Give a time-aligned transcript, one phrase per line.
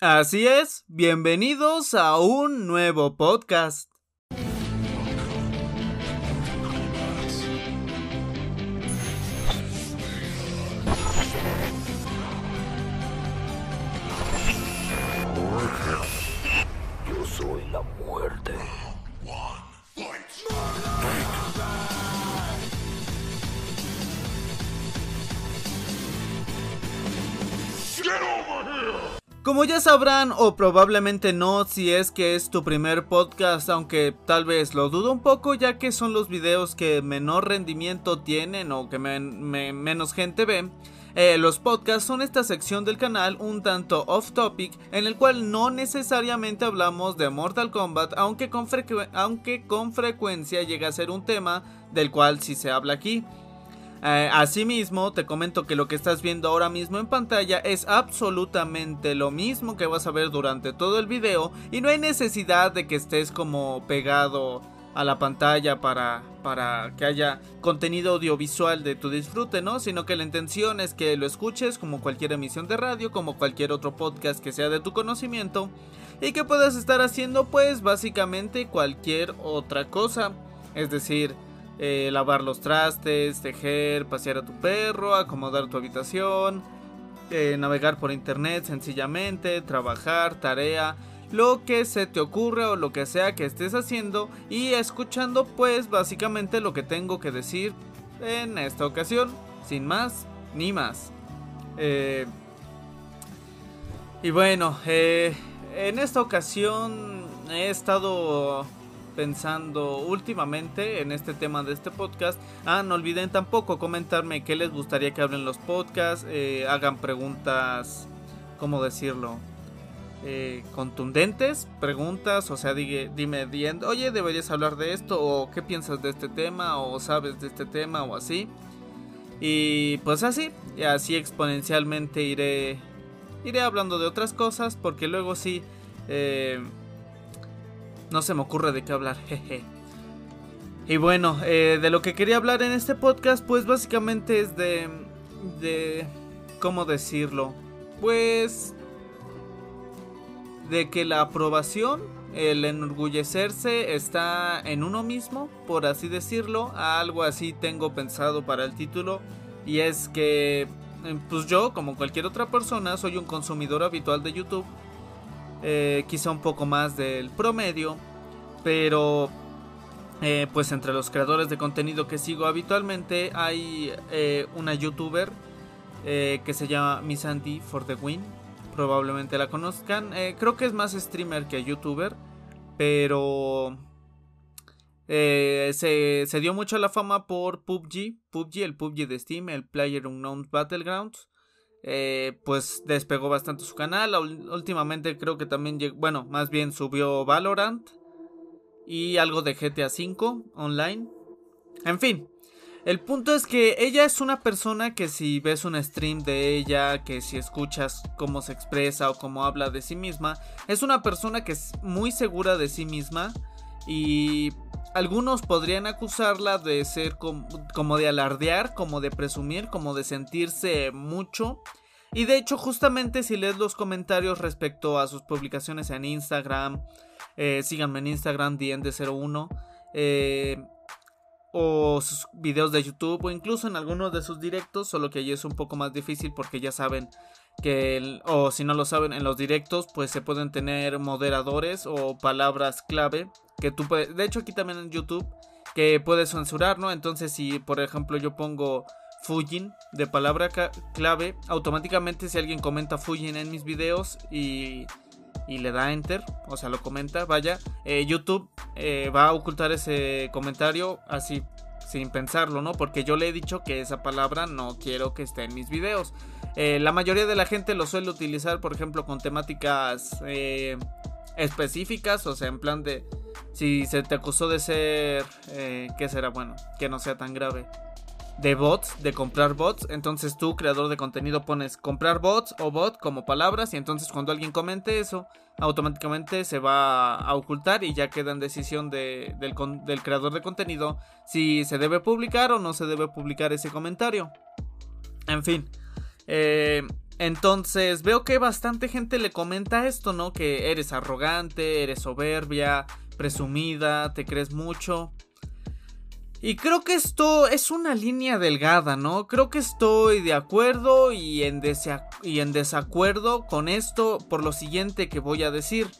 [0.00, 3.90] Así es, bienvenidos a un nuevo podcast.
[29.46, 34.44] Como ya sabrán o probablemente no si es que es tu primer podcast, aunque tal
[34.44, 38.88] vez lo dudo un poco ya que son los videos que menor rendimiento tienen o
[38.88, 40.68] que men- me- menos gente ve,
[41.14, 45.52] eh, los podcasts son esta sección del canal un tanto off topic en el cual
[45.52, 48.66] no necesariamente hablamos de Mortal Kombat aunque con,
[49.12, 53.24] aunque con frecuencia llega a ser un tema del cual sí se habla aquí.
[54.02, 59.14] Eh, asimismo, te comento que lo que estás viendo ahora mismo en pantalla es absolutamente
[59.14, 62.86] lo mismo que vas a ver durante todo el video y no hay necesidad de
[62.86, 64.60] que estés como pegado
[64.96, 69.78] a la pantalla para, para que haya contenido audiovisual de tu disfrute, ¿no?
[69.78, 73.72] Sino que la intención es que lo escuches como cualquier emisión de radio, como cualquier
[73.72, 75.68] otro podcast que sea de tu conocimiento
[76.22, 80.32] y que puedas estar haciendo pues básicamente cualquier otra cosa.
[80.74, 81.34] Es decir,
[81.78, 86.62] eh, lavar los trastes, tejer, pasear a tu perro, acomodar tu habitación,
[87.30, 90.96] eh, navegar por internet sencillamente, trabajar, tarea,
[91.32, 95.90] lo que se te ocurre o lo que sea que estés haciendo y escuchando pues
[95.90, 97.72] básicamente lo que tengo que decir
[98.20, 99.30] en esta ocasión,
[99.66, 101.10] sin más ni más.
[101.76, 102.26] Eh,
[104.22, 105.34] y bueno, eh,
[105.76, 108.66] en esta ocasión he estado
[109.16, 112.38] pensando últimamente en este tema de este podcast.
[112.64, 118.06] Ah, no olviden tampoco comentarme qué les gustaría que hablen los podcasts, eh, hagan preguntas,
[118.58, 119.38] ¿cómo decirlo?
[120.24, 125.62] Eh, contundentes, preguntas, o sea, digue- dime, di- oye, deberías hablar de esto, o qué
[125.62, 128.48] piensas de este tema, o sabes de este tema, o así.
[129.40, 130.50] Y pues así,
[130.88, 132.78] así exponencialmente iré,
[133.44, 135.62] iré hablando de otras cosas, porque luego sí,
[136.08, 136.60] eh,
[138.10, 139.62] no se me ocurre de qué hablar, jeje.
[140.88, 144.88] Y bueno, eh, de lo que quería hablar en este podcast, pues básicamente es de...
[145.60, 146.06] de...
[146.60, 147.54] ¿Cómo decirlo?
[148.00, 148.72] Pues...
[150.70, 152.02] De que la aprobación,
[152.34, 156.72] el enorgullecerse está en uno mismo, por así decirlo.
[156.76, 159.20] Algo así tengo pensado para el título.
[159.64, 160.68] Y es que,
[161.28, 164.64] pues yo, como cualquier otra persona, soy un consumidor habitual de YouTube
[165.68, 167.96] eh, quizá un poco más del promedio,
[168.62, 169.28] pero
[170.22, 175.32] eh, pues entre los creadores de contenido que sigo habitualmente hay eh, una youtuber
[176.04, 178.20] que se llama Miss Andy for the Win,
[178.76, 182.14] probablemente la conozcan, creo que es más streamer que youtuber,
[182.78, 183.76] pero
[185.08, 190.06] se, se dio mucho la fama por PUBG, PUBG, el PUBG de Steam, el Player
[190.06, 191.28] Unknown Battlegrounds.
[191.88, 194.14] Eh, pues despegó bastante su canal.
[194.50, 197.88] Últimamente creo que también, lleg- bueno, más bien subió Valorant
[198.86, 201.06] y algo de GTA V online.
[201.84, 202.28] En fin,
[202.84, 207.04] el punto es que ella es una persona que si ves un stream de ella,
[207.04, 210.36] que si escuchas cómo se expresa o cómo habla de sí misma,
[210.66, 213.32] es una persona que es muy segura de sí misma
[213.86, 214.50] y
[214.94, 220.90] algunos podrían acusarla de ser com- como de alardear, como de presumir, como de sentirse
[220.92, 221.60] mucho.
[222.12, 226.82] Y de hecho, justamente si lees los comentarios respecto a sus publicaciones en Instagram,
[227.36, 229.48] eh, síganme en Instagram, DND01,
[229.92, 230.56] eh,
[231.52, 235.32] o sus videos de YouTube, o incluso en algunos de sus directos, solo que allí
[235.32, 237.08] es un poco más difícil porque ya saben
[237.62, 242.18] que, o si no lo saben, en los directos, pues se pueden tener moderadores o
[242.18, 245.26] palabras clave que tú puedes, de hecho aquí también en YouTube,
[245.74, 246.90] que puedes censurar, ¿no?
[246.90, 248.86] Entonces si por ejemplo yo pongo
[249.22, 250.48] Fujin de palabra
[250.94, 254.86] clave, automáticamente si alguien comenta Fujin en mis videos y,
[255.48, 259.72] y le da enter, o sea lo comenta, vaya, eh, YouTube eh, va a ocultar
[259.72, 261.42] ese comentario así
[261.86, 262.72] sin pensarlo, ¿no?
[262.72, 266.14] Porque yo le he dicho que esa palabra no quiero que esté en mis videos.
[266.56, 270.20] Eh, la mayoría de la gente lo suele utilizar, por ejemplo, con temáticas
[271.36, 273.04] específicas, o sea, en plan de
[273.52, 276.28] si se te acusó de ser, eh, ¿qué será?
[276.30, 277.66] Bueno, que no sea tan grave.
[278.38, 279.86] De bots, de comprar bots.
[279.88, 283.72] Entonces tú, creador de contenido, pones comprar bots o bot como palabras.
[283.72, 285.26] Y entonces cuando alguien comente eso,
[285.58, 289.54] automáticamente se va a ocultar y ya queda en decisión de- del,
[289.86, 294.30] del creador de contenido si se debe publicar o no se debe publicar ese comentario.
[295.28, 295.68] En fin.
[296.26, 296.82] eh,
[297.18, 300.32] entonces veo que bastante gente le comenta esto, ¿no?
[300.32, 302.86] Que eres arrogante, eres soberbia,
[303.16, 305.12] presumida, te crees mucho.
[306.42, 309.26] Y creo que esto es una línea delgada, ¿no?
[309.26, 311.60] Creo que estoy de acuerdo y en,
[312.52, 315.90] desacuerdo con esto por lo siguiente que voy a decir.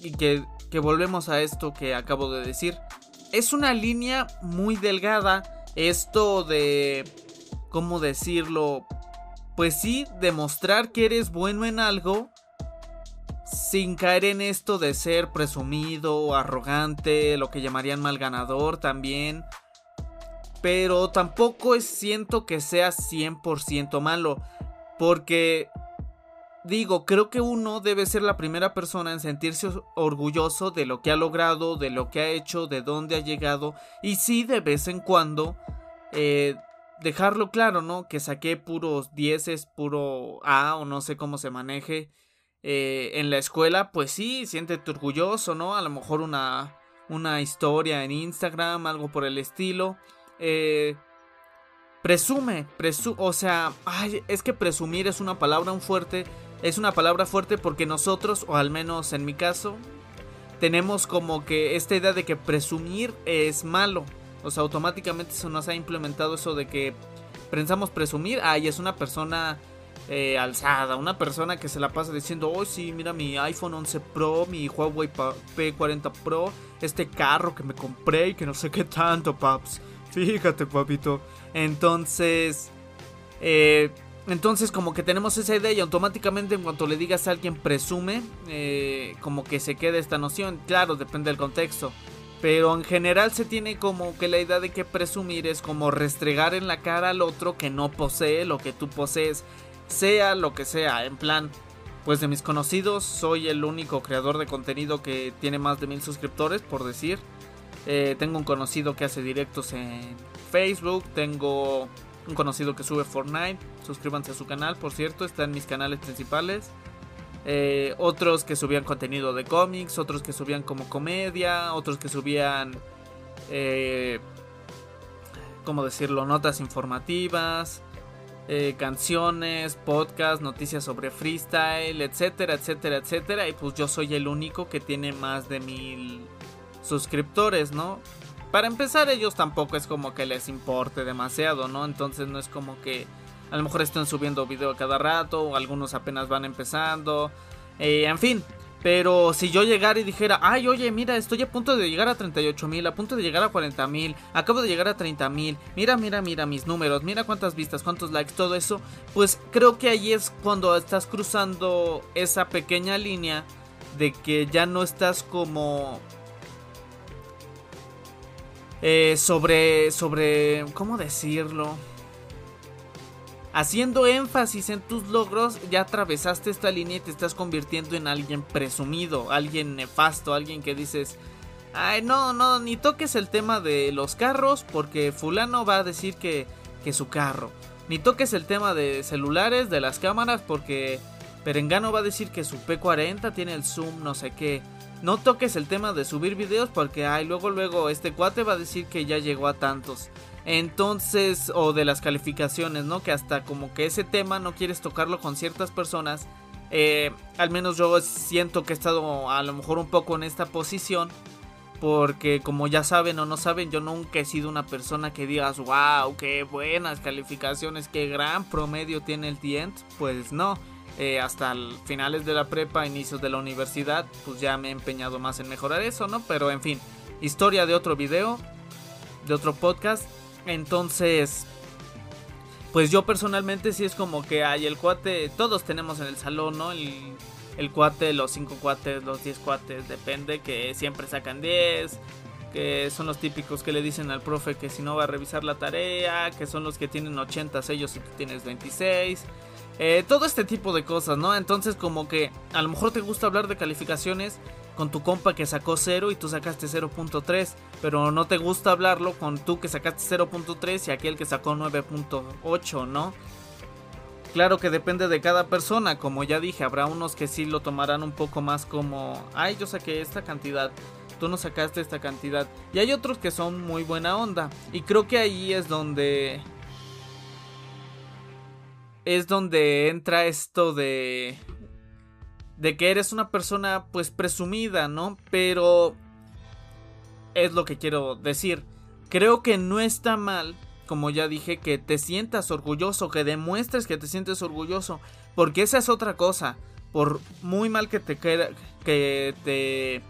[0.00, 0.44] Y que
[0.78, 2.78] volvemos a esto que acabo de decir.
[3.32, 5.42] Es una línea muy delgada
[5.74, 7.04] esto de...
[7.68, 8.86] ¿Cómo decirlo?
[9.56, 12.30] Pues sí, demostrar que eres bueno en algo
[13.46, 19.44] sin caer en esto de ser presumido, arrogante, lo que llamarían mal ganador también.
[20.60, 24.42] Pero tampoco siento que sea 100% malo.
[24.98, 25.70] Porque,
[26.64, 31.12] digo, creo que uno debe ser la primera persona en sentirse orgulloso de lo que
[31.12, 33.74] ha logrado, de lo que ha hecho, de dónde ha llegado.
[34.02, 35.56] Y sí, de vez en cuando,
[36.12, 36.56] eh,
[37.02, 38.08] dejarlo claro, ¿no?
[38.08, 42.10] Que saqué puros dieces, puro A o no sé cómo se maneje.
[42.62, 45.76] Eh, en la escuela, pues sí, siéntete orgulloso, ¿no?
[45.76, 46.76] A lo mejor una,
[47.08, 49.96] una historia en Instagram, algo por el estilo.
[50.38, 50.96] Eh,
[52.02, 53.72] presume, presu o sea,
[54.28, 56.24] es que presumir es una palabra un fuerte,
[56.62, 59.76] es una palabra fuerte porque nosotros, o al menos en mi caso,
[60.60, 64.04] tenemos como que esta idea de que presumir es malo.
[64.46, 66.94] O sea, automáticamente se nos ha implementado eso de que
[67.50, 69.58] pensamos presumir, ay, es una persona
[70.08, 73.98] eh, alzada, una persona que se la pasa diciendo, oh sí, mira mi iPhone 11
[73.98, 78.84] Pro, mi Huawei P40 Pro, este carro que me compré y que no sé qué
[78.84, 79.80] tanto, paps.
[80.12, 81.20] Fíjate, papito.
[81.52, 82.70] Entonces,
[83.40, 83.90] eh,
[84.28, 88.22] entonces como que tenemos esa idea y automáticamente en cuanto le digas a alguien presume,
[88.46, 90.60] eh, como que se queda esta noción.
[90.68, 91.90] Claro, depende del contexto.
[92.42, 96.54] Pero en general se tiene como que la idea de que presumir es como restregar
[96.54, 99.44] en la cara al otro que no posee lo que tú posees
[99.88, 101.50] sea lo que sea, en plan,
[102.04, 106.02] pues de mis conocidos soy el único creador de contenido que tiene más de mil
[106.02, 107.18] suscriptores, por decir.
[107.86, 110.00] Eh, tengo un conocido que hace directos en
[110.50, 111.88] Facebook, tengo
[112.26, 116.00] un conocido que sube Fortnite, suscríbanse a su canal, por cierto, está en mis canales
[116.00, 116.70] principales.
[117.48, 122.72] Eh, otros que subían contenido de cómics, otros que subían como comedia, otros que subían,
[123.50, 124.18] eh,
[125.64, 127.82] ¿cómo decirlo?, notas informativas.
[128.48, 133.48] Eh, canciones, podcast, noticias sobre freestyle, etcétera, etcétera, etcétera.
[133.48, 136.20] Y pues yo soy el único que tiene más de mil
[136.82, 137.98] suscriptores, ¿no?
[138.52, 141.84] Para empezar, ellos tampoco es como que les importe demasiado, ¿no?
[141.84, 143.06] Entonces no es como que
[143.50, 147.30] a lo mejor estén subiendo video cada rato, o algunos apenas van empezando.
[147.78, 148.42] Eh, en fin,
[148.82, 152.14] pero si yo llegara y dijera, ay, oye, mira, estoy a punto de llegar a
[152.14, 155.56] 38 mil, a punto de llegar a 40 mil, acabo de llegar a 30 mil,
[155.74, 158.80] mira, mira, mira mis números, mira cuántas vistas, cuántos likes, todo eso,
[159.12, 163.44] pues creo que ahí es cuando estás cruzando esa pequeña línea
[163.98, 165.98] de que ya no estás como
[168.82, 171.76] eh, sobre, sobre, ¿cómo decirlo?
[173.56, 178.42] Haciendo énfasis en tus logros, ya atravesaste esta línea y te estás convirtiendo en alguien
[178.42, 181.16] presumido, alguien nefasto, alguien que dices,
[181.72, 186.16] ay, no, no, ni toques el tema de los carros porque fulano va a decir
[186.16, 186.46] que,
[186.84, 187.50] que su carro.
[187.88, 191.00] Ni toques el tema de celulares, de las cámaras, porque
[191.42, 194.60] Perengano va a decir que su P40 tiene el zoom, no sé qué.
[195.00, 198.58] No toques el tema de subir videos porque, ay, luego, luego, este cuate va a
[198.58, 200.10] decir que ya llegó a tantos.
[200.46, 203.02] Entonces, o de las calificaciones, ¿no?
[203.02, 206.28] Que hasta como que ese tema no quieres tocarlo con ciertas personas.
[206.70, 210.46] Eh, al menos yo siento que he estado a lo mejor un poco en esta
[210.46, 211.10] posición.
[211.80, 215.58] Porque como ya saben o no saben, yo nunca he sido una persona que digas,
[215.58, 219.76] wow, qué buenas calificaciones, qué gran promedio tiene el Tient.
[219.98, 220.56] Pues no,
[220.98, 225.18] eh, hasta finales de la prepa, inicios de la universidad, pues ya me he empeñado
[225.18, 226.22] más en mejorar eso, ¿no?
[226.26, 226.80] Pero en fin,
[227.20, 228.38] historia de otro video,
[229.26, 230.08] de otro podcast.
[230.46, 231.46] Entonces,
[232.72, 236.58] pues yo personalmente sí es como que hay el cuate, todos tenemos en el salón,
[236.58, 236.72] ¿no?
[236.72, 241.98] El, cuate, los 5 cuates, los 10 cuates, depende, que siempre sacan 10,
[242.52, 245.42] que son los típicos que le dicen al profe que si no va a revisar
[245.42, 249.24] la tarea, que son los que tienen 80 sellos y tú tienes 26.
[249.78, 251.34] Eh, todo este tipo de cosas, ¿no?
[251.34, 254.38] Entonces como que a lo mejor te gusta hablar de calificaciones
[254.76, 259.14] con tu compa que sacó 0 y tú sacaste 0.3, pero no te gusta hablarlo
[259.14, 263.12] con tú que sacaste 0.3 y aquel que sacó 9.8, ¿no?
[264.32, 268.02] Claro que depende de cada persona, como ya dije, habrá unos que sí lo tomarán
[268.02, 270.70] un poco más como, ay, yo saqué esta cantidad,
[271.18, 275.08] tú no sacaste esta cantidad, y hay otros que son muy buena onda, y creo
[275.08, 276.42] que ahí es donde
[279.06, 281.38] es donde entra esto de
[282.56, 285.16] de que eres una persona pues presumida, ¿no?
[285.30, 285.94] Pero
[287.34, 288.64] es lo que quiero decir.
[289.08, 293.98] Creo que no está mal, como ya dije, que te sientas orgulloso, que demuestres que
[293.98, 295.00] te sientes orgulloso,
[295.34, 296.56] porque esa es otra cosa.
[296.92, 300.02] Por muy mal que te que te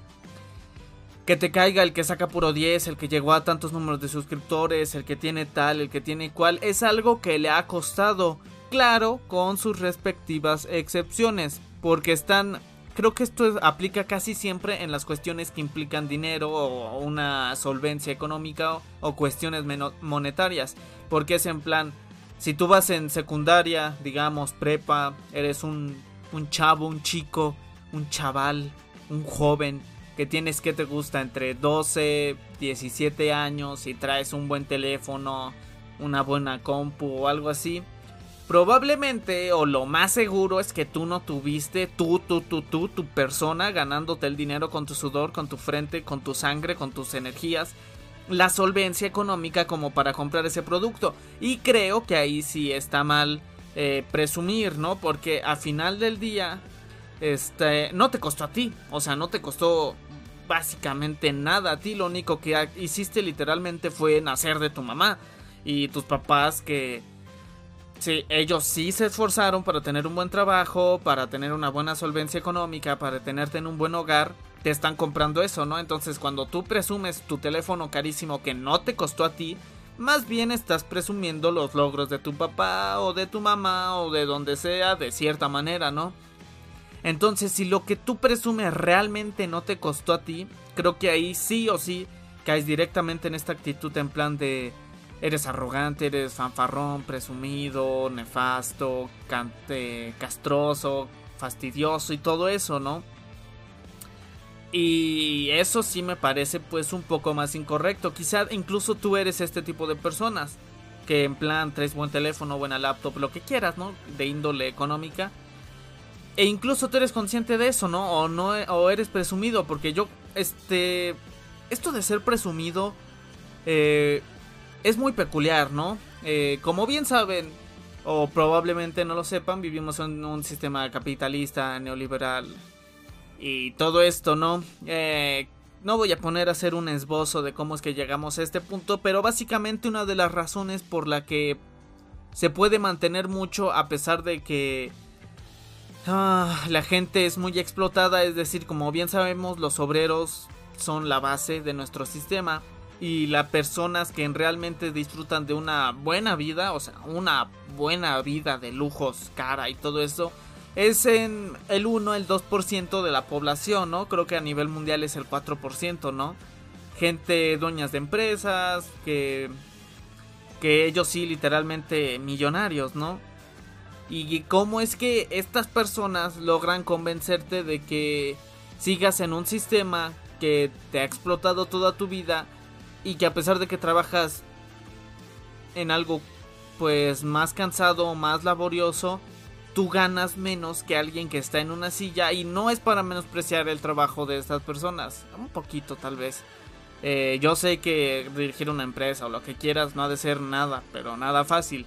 [1.27, 4.09] que te caiga el que saca puro 10, el que llegó a tantos números de
[4.09, 8.39] suscriptores, el que tiene tal, el que tiene cual, es algo que le ha costado,
[8.71, 12.59] claro, con sus respectivas excepciones, porque están
[12.97, 18.13] creo que esto aplica casi siempre en las cuestiones que implican dinero o una solvencia
[18.13, 19.63] económica o, cuestiones
[20.01, 20.75] monetarias.
[21.09, 21.93] Porque es en plan,
[22.39, 25.97] si tú vas en secundaria, digamos, prepa, eres un,
[26.33, 27.55] un chavo, un chico,
[27.93, 28.73] un chaval,
[29.09, 29.81] un joven,
[30.17, 35.53] que tienes que te gusta entre 12, 17 años y traes un buen teléfono,
[36.01, 37.85] una buena compu o algo así
[38.47, 43.05] Probablemente o lo más seguro es que tú no tuviste tú, tú, tú, tú, tu
[43.05, 47.15] persona ganándote el dinero con tu sudor, con tu frente, con tu sangre, con tus
[47.15, 47.75] energías,
[48.29, 51.15] la solvencia económica como para comprar ese producto.
[51.41, 53.41] Y creo que ahí sí está mal
[53.75, 54.97] eh, presumir, ¿no?
[54.97, 56.61] Porque a final del día,
[57.21, 59.97] este, no te costó a ti, o sea, no te costó
[60.47, 65.19] básicamente nada a ti, lo único que hiciste literalmente fue nacer de tu mamá
[65.65, 67.03] y tus papás que
[67.99, 72.39] Sí, ellos sí se esforzaron para tener un buen trabajo, para tener una buena solvencia
[72.39, 74.35] económica, para tenerte en un buen hogar.
[74.63, 75.79] Te están comprando eso, ¿no?
[75.79, 79.57] Entonces cuando tú presumes tu teléfono carísimo que no te costó a ti,
[79.99, 84.27] más bien estás presumiendo los logros de tu papá o de tu mamá o de
[84.27, 86.13] donde sea de cierta manera, ¿no?
[87.03, 91.35] Entonces si lo que tú presumes realmente no te costó a ti, creo que ahí
[91.35, 92.07] sí o sí
[92.45, 94.73] caes directamente en esta actitud en plan de
[95.21, 101.09] eres arrogante, eres fanfarrón, presumido, nefasto, cante, castroso,
[101.39, 103.03] fastidioso y todo eso, ¿no?
[104.73, 108.13] Y eso sí me parece pues un poco más incorrecto.
[108.13, 110.57] Quizá incluso tú eres este tipo de personas.
[111.07, 113.95] Que en plan traes buen teléfono, buena laptop, lo que quieras, ¿no?
[114.19, 115.31] De índole económica.
[116.37, 118.11] E incluso tú eres consciente de eso, ¿no?
[118.11, 119.65] O no o eres presumido.
[119.65, 121.15] Porque yo, este.
[121.71, 122.93] Esto de ser presumido.
[123.67, 124.23] Eh,
[124.87, 125.99] es muy peculiar, ¿no?
[126.23, 127.49] Eh, como bien saben,
[128.05, 132.47] o probablemente no lo sepan, vivimos en un sistema capitalista, neoliberal
[133.41, 134.63] y todo esto, ¿no?
[134.87, 135.49] Eh,
[135.83, 138.61] no voy a poner a hacer un esbozo de cómo es que llegamos a este
[138.61, 141.57] punto, pero básicamente una de las razones por la que
[142.33, 144.93] se puede mantener mucho a pesar de que
[146.07, 151.19] ah, la gente es muy explotada, es decir, como bien sabemos, los obreros son la
[151.19, 152.63] base de nuestro sistema
[153.01, 158.59] y las personas que realmente disfrutan de una buena vida, o sea, una buena vida
[158.59, 160.33] de lujos, cara y todo eso,
[160.77, 164.09] es en el 1, el 2% de la población, ¿no?
[164.09, 166.37] Creo que a nivel mundial es el 4%, ¿no?
[166.99, 169.51] Gente dueñas de empresas, que,
[170.61, 173.19] que ellos sí literalmente millonarios, ¿no?
[174.09, 178.37] Y cómo es que estas personas logran convencerte de que
[178.79, 182.47] sigas en un sistema que te ha explotado toda tu vida
[183.07, 184.43] y que a pesar de que trabajas
[185.77, 186.21] en algo
[186.77, 189.21] pues más cansado, más laborioso,
[189.77, 193.69] tú ganas menos que alguien que está en una silla y no es para menospreciar
[193.69, 196.43] el trabajo de estas personas, un poquito tal vez.
[197.05, 200.41] Eh, yo sé que dirigir una empresa o lo que quieras no ha de ser
[200.41, 201.87] nada, pero nada fácil.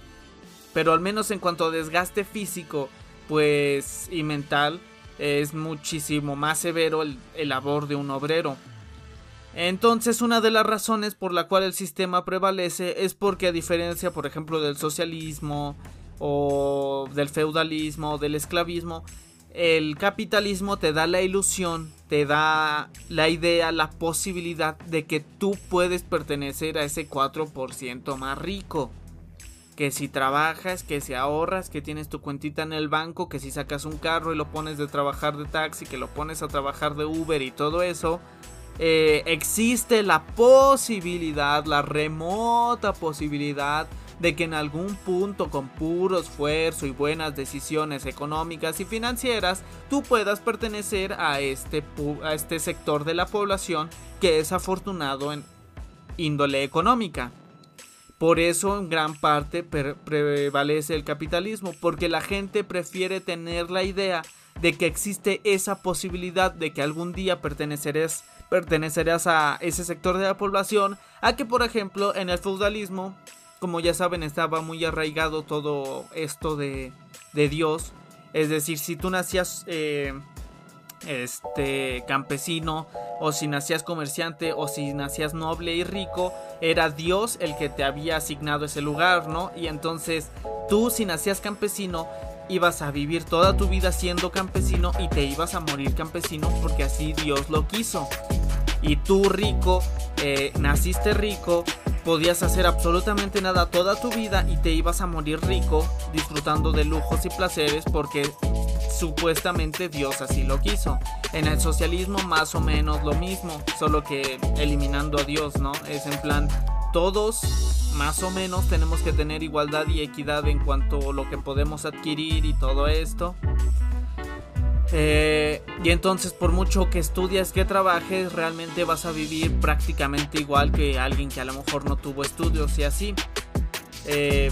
[0.72, 2.88] Pero al menos en cuanto a desgaste físico,
[3.28, 4.80] pues y mental,
[5.18, 8.56] es muchísimo más severo el, el labor de un obrero.
[9.54, 14.12] Entonces una de las razones por la cual el sistema prevalece es porque a diferencia
[14.12, 15.76] por ejemplo del socialismo
[16.20, 19.04] o del feudalismo o del esclavismo,
[19.52, 25.58] el capitalismo te da la ilusión, te da la idea, la posibilidad de que tú
[25.68, 28.92] puedes pertenecer a ese 4% más rico.
[29.74, 33.50] Que si trabajas, que si ahorras, que tienes tu cuentita en el banco, que si
[33.50, 36.94] sacas un carro y lo pones de trabajar de taxi, que lo pones a trabajar
[36.94, 38.20] de Uber y todo eso,
[38.82, 43.86] eh, existe la posibilidad, la remota posibilidad
[44.20, 50.02] de que en algún punto con puro esfuerzo y buenas decisiones económicas y financieras tú
[50.02, 51.84] puedas pertenecer a este,
[52.22, 55.44] a este sector de la población que es afortunado en
[56.16, 57.32] índole económica.
[58.16, 64.22] Por eso en gran parte prevalece el capitalismo, porque la gente prefiere tener la idea
[64.60, 70.24] de que existe esa posibilidad de que algún día pertenecerás pertenecerás a ese sector de
[70.24, 73.14] la población, a que por ejemplo en el feudalismo
[73.60, 76.92] como ya saben, estaba muy arraigado todo esto de,
[77.34, 77.92] de Dios.
[78.32, 80.18] Es decir, si tú nacías eh,
[81.06, 82.88] este campesino
[83.20, 87.84] o si nacías comerciante o si nacías noble y rico, era Dios el que te
[87.84, 89.52] había asignado ese lugar, ¿no?
[89.54, 90.30] Y entonces
[90.68, 92.08] tú si nacías campesino
[92.48, 96.84] ibas a vivir toda tu vida siendo campesino y te ibas a morir campesino porque
[96.84, 98.08] así Dios lo quiso.
[98.82, 99.82] Y tú rico,
[100.22, 101.64] eh, naciste rico,
[102.04, 106.84] podías hacer absolutamente nada toda tu vida y te ibas a morir rico disfrutando de
[106.84, 108.30] lujos y placeres porque
[108.90, 110.98] supuestamente Dios así lo quiso.
[111.32, 115.72] En el socialismo más o menos lo mismo, solo que eliminando a Dios, ¿no?
[115.88, 116.48] Es en plan,
[116.92, 117.40] todos
[117.94, 121.84] más o menos tenemos que tener igualdad y equidad en cuanto a lo que podemos
[121.84, 123.34] adquirir y todo esto.
[124.92, 130.72] Eh, y entonces por mucho que estudies, que trabajes, realmente vas a vivir prácticamente igual
[130.72, 133.14] que alguien que a lo mejor no tuvo estudios y así.
[134.06, 134.50] Eh,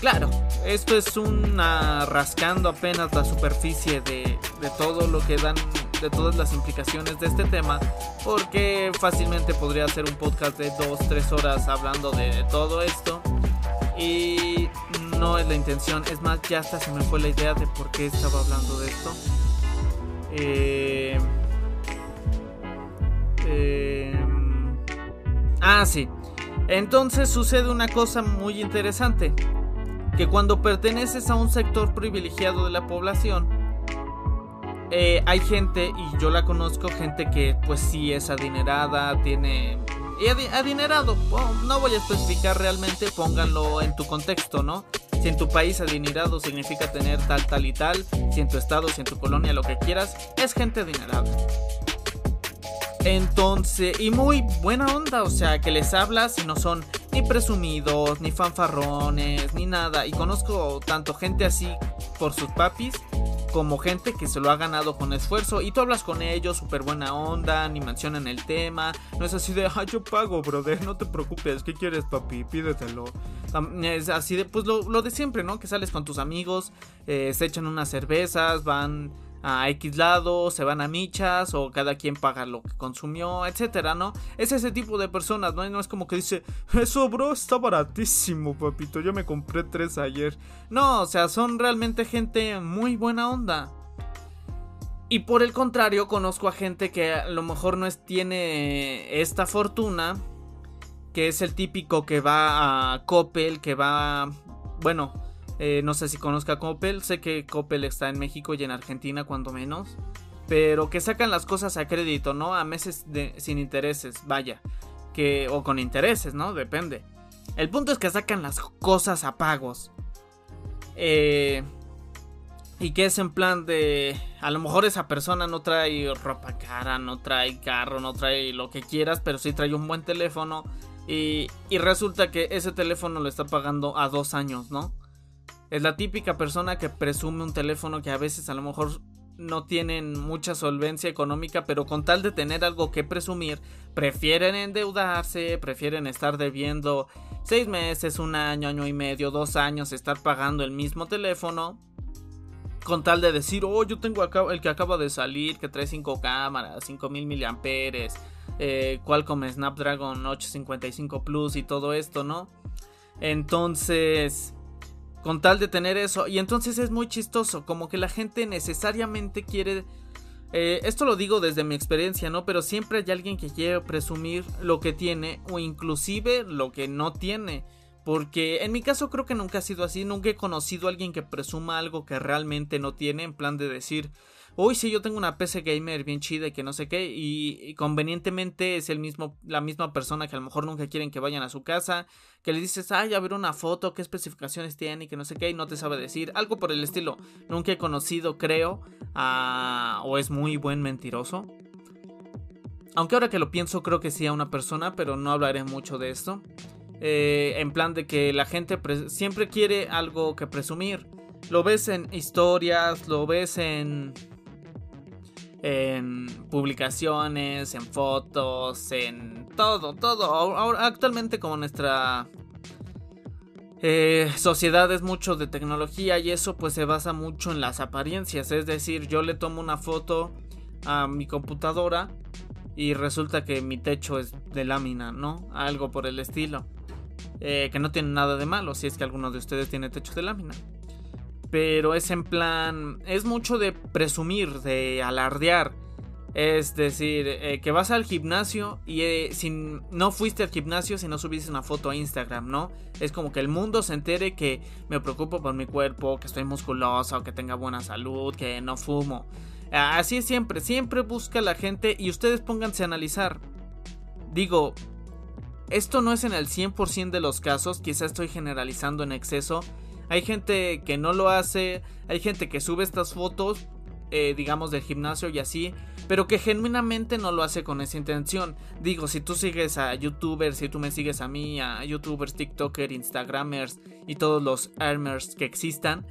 [0.00, 0.30] claro,
[0.64, 5.56] esto es una rascando apenas la superficie de, de todo lo que dan,
[6.00, 7.78] de todas las implicaciones de este tema,
[8.24, 13.20] porque fácilmente podría hacer un podcast de 2-3 horas hablando de todo esto.
[13.98, 14.70] Y
[15.18, 17.90] no es la intención, es más, ya hasta se me fue la idea de por
[17.90, 19.12] qué estaba hablando de esto.
[20.32, 21.18] Eh,
[23.46, 24.14] eh,
[25.60, 26.08] ah, sí.
[26.68, 29.32] Entonces sucede una cosa muy interesante.
[30.16, 33.48] Que cuando perteneces a un sector privilegiado de la población,
[34.90, 39.78] eh, hay gente, y yo la conozco, gente que pues sí es adinerada, tiene...
[40.28, 41.16] Adinerado,
[41.64, 44.84] no voy a especificar realmente, pónganlo en tu contexto, ¿no?
[45.22, 48.88] Si en tu país adinerado significa tener tal, tal y tal, si en tu estado,
[48.88, 51.24] si en tu colonia, lo que quieras, es gente adinerada.
[53.04, 58.20] Entonces, y muy buena onda, o sea, que les hablas y no son ni presumidos,
[58.20, 60.06] ni fanfarrones, ni nada.
[60.06, 61.68] Y conozco tanto gente así
[62.18, 62.94] por sus papis
[63.52, 66.82] como gente que se lo ha ganado con esfuerzo y tú hablas con ellos, súper
[66.82, 70.96] buena onda, ni mencionan el tema, no es así de, ah, yo pago, brother, no
[70.96, 72.44] te preocupes, ¿qué quieres, papi?
[72.44, 73.04] Pídetelo.
[73.82, 75.58] Es así de, pues lo, de siempre, ¿no?
[75.58, 76.72] Que sales con tus amigos,
[77.06, 79.10] eh, se echan unas cervezas, van
[79.42, 83.94] a X lado, se van a michas o cada quien paga lo que consumió, etcétera,
[83.94, 84.12] ¿no?
[84.36, 85.68] Es ese tipo de personas, ¿no?
[85.68, 90.38] no es como que dice, eso, bro, está baratísimo, papito, yo me compré tres ayer.
[90.68, 93.70] No, o sea, son realmente gente muy buena onda.
[95.08, 99.44] Y por el contrario, conozco a gente que a lo mejor no es, tiene esta
[99.44, 100.16] fortuna,
[101.12, 104.30] que es el típico que va a Coppel, que va,
[104.80, 105.12] bueno,
[105.62, 109.24] eh, no sé si conozca Coppel, sé que Coppel está en México y en Argentina
[109.24, 109.98] cuando menos.
[110.48, 112.54] Pero que sacan las cosas a crédito, ¿no?
[112.54, 113.04] A meses
[113.36, 114.62] sin intereses, vaya.
[115.12, 116.54] Que, o con intereses, ¿no?
[116.54, 117.04] Depende.
[117.56, 119.92] El punto es que sacan las cosas a pagos.
[120.96, 121.62] Eh,
[122.78, 124.18] y que es en plan de...
[124.40, 128.70] A lo mejor esa persona no trae ropa cara, no trae carro, no trae lo
[128.70, 130.64] que quieras, pero sí trae un buen teléfono.
[131.06, 134.94] Y, y resulta que ese teléfono lo está pagando a dos años, ¿no?
[135.70, 139.00] Es la típica persona que presume un teléfono que a veces a lo mejor
[139.40, 143.60] no tienen mucha solvencia económica, pero con tal de tener algo que presumir,
[143.94, 147.06] prefieren endeudarse, prefieren estar debiendo
[147.44, 151.78] seis meses, un año, año y medio, dos años, estar pagando el mismo teléfono.
[152.84, 156.20] Con tal de decir, oh, yo tengo el que acaba de salir, que trae cinco
[156.20, 158.14] cámaras, 5000 miliamperes,
[158.58, 162.48] eh, Qualcomm Snapdragon 855 Plus y todo esto, ¿no?
[163.20, 164.54] Entonces,
[165.22, 166.26] con tal de tener eso.
[166.26, 169.84] Y entonces es muy chistoso, como que la gente necesariamente quiere...
[170.52, 172.44] Eh, esto lo digo desde mi experiencia, ¿no?
[172.44, 177.12] Pero siempre hay alguien que quiere presumir lo que tiene o inclusive lo que no
[177.12, 177.64] tiene.
[178.04, 181.12] Porque en mi caso creo que nunca ha sido así, nunca he conocido a alguien
[181.12, 184.10] que presuma algo que realmente no tiene, en plan de decir,
[184.56, 187.74] uy, sí, yo tengo una PC gamer bien chida y que no sé qué, y,
[187.74, 191.42] convenientemente es el mismo, la misma persona que a lo mejor nunca quieren que vayan
[191.42, 192.06] a su casa,
[192.42, 195.36] que le dices, ay, a ver una foto, qué especificaciones tiene y que no sé
[195.36, 197.16] qué, y no te sabe decir, algo por el estilo.
[197.48, 198.80] Nunca he conocido, creo,
[199.14, 201.46] o es muy buen mentiroso.
[202.96, 205.98] Aunque ahora que lo pienso, creo que sí a una persona, pero no hablaré mucho
[205.98, 206.42] de esto.
[207.00, 211.06] Eh, en plan de que la gente siempre quiere algo que presumir.
[211.48, 214.12] Lo ves en historias, lo ves en
[215.62, 220.76] en publicaciones, en fotos, en todo, todo.
[220.78, 222.28] Actualmente como nuestra
[223.82, 228.52] eh, sociedad es mucho de tecnología y eso pues se basa mucho en las apariencias.
[228.52, 230.32] Es decir, yo le tomo una foto
[230.86, 232.08] a mi computadora
[232.76, 235.48] y resulta que mi techo es de lámina, ¿no?
[235.52, 236.66] Algo por el estilo.
[237.40, 240.14] Eh, que no tiene nada de malo si es que alguno de ustedes tiene techo
[240.14, 240.54] de lámina.
[241.50, 245.72] Pero es en plan, es mucho de presumir, de alardear.
[246.32, 251.08] Es decir, eh, que vas al gimnasio y eh, si no fuiste al gimnasio si
[251.08, 252.70] no subiste una foto a Instagram, ¿no?
[253.00, 256.44] Es como que el mundo se entere que me preocupo por mi cuerpo, que estoy
[256.44, 259.26] musculoso, que tenga buena salud, que no fumo.
[259.72, 263.40] Así es siempre, siempre busca la gente y ustedes pónganse a analizar.
[264.32, 264.74] Digo,
[265.68, 269.60] esto no es en el 100% de los casos, quizá estoy generalizando en exceso.
[270.10, 273.68] Hay gente que no lo hace, hay gente que sube estas fotos,
[274.10, 275.72] eh, digamos, del gimnasio y así,
[276.08, 278.56] pero que genuinamente no lo hace con esa intención.
[278.82, 282.92] Digo, si tú sigues a youtubers, si tú me sigues a mí, a youtubers, tiktokers,
[282.92, 286.04] instagramers y todos los armers que existan,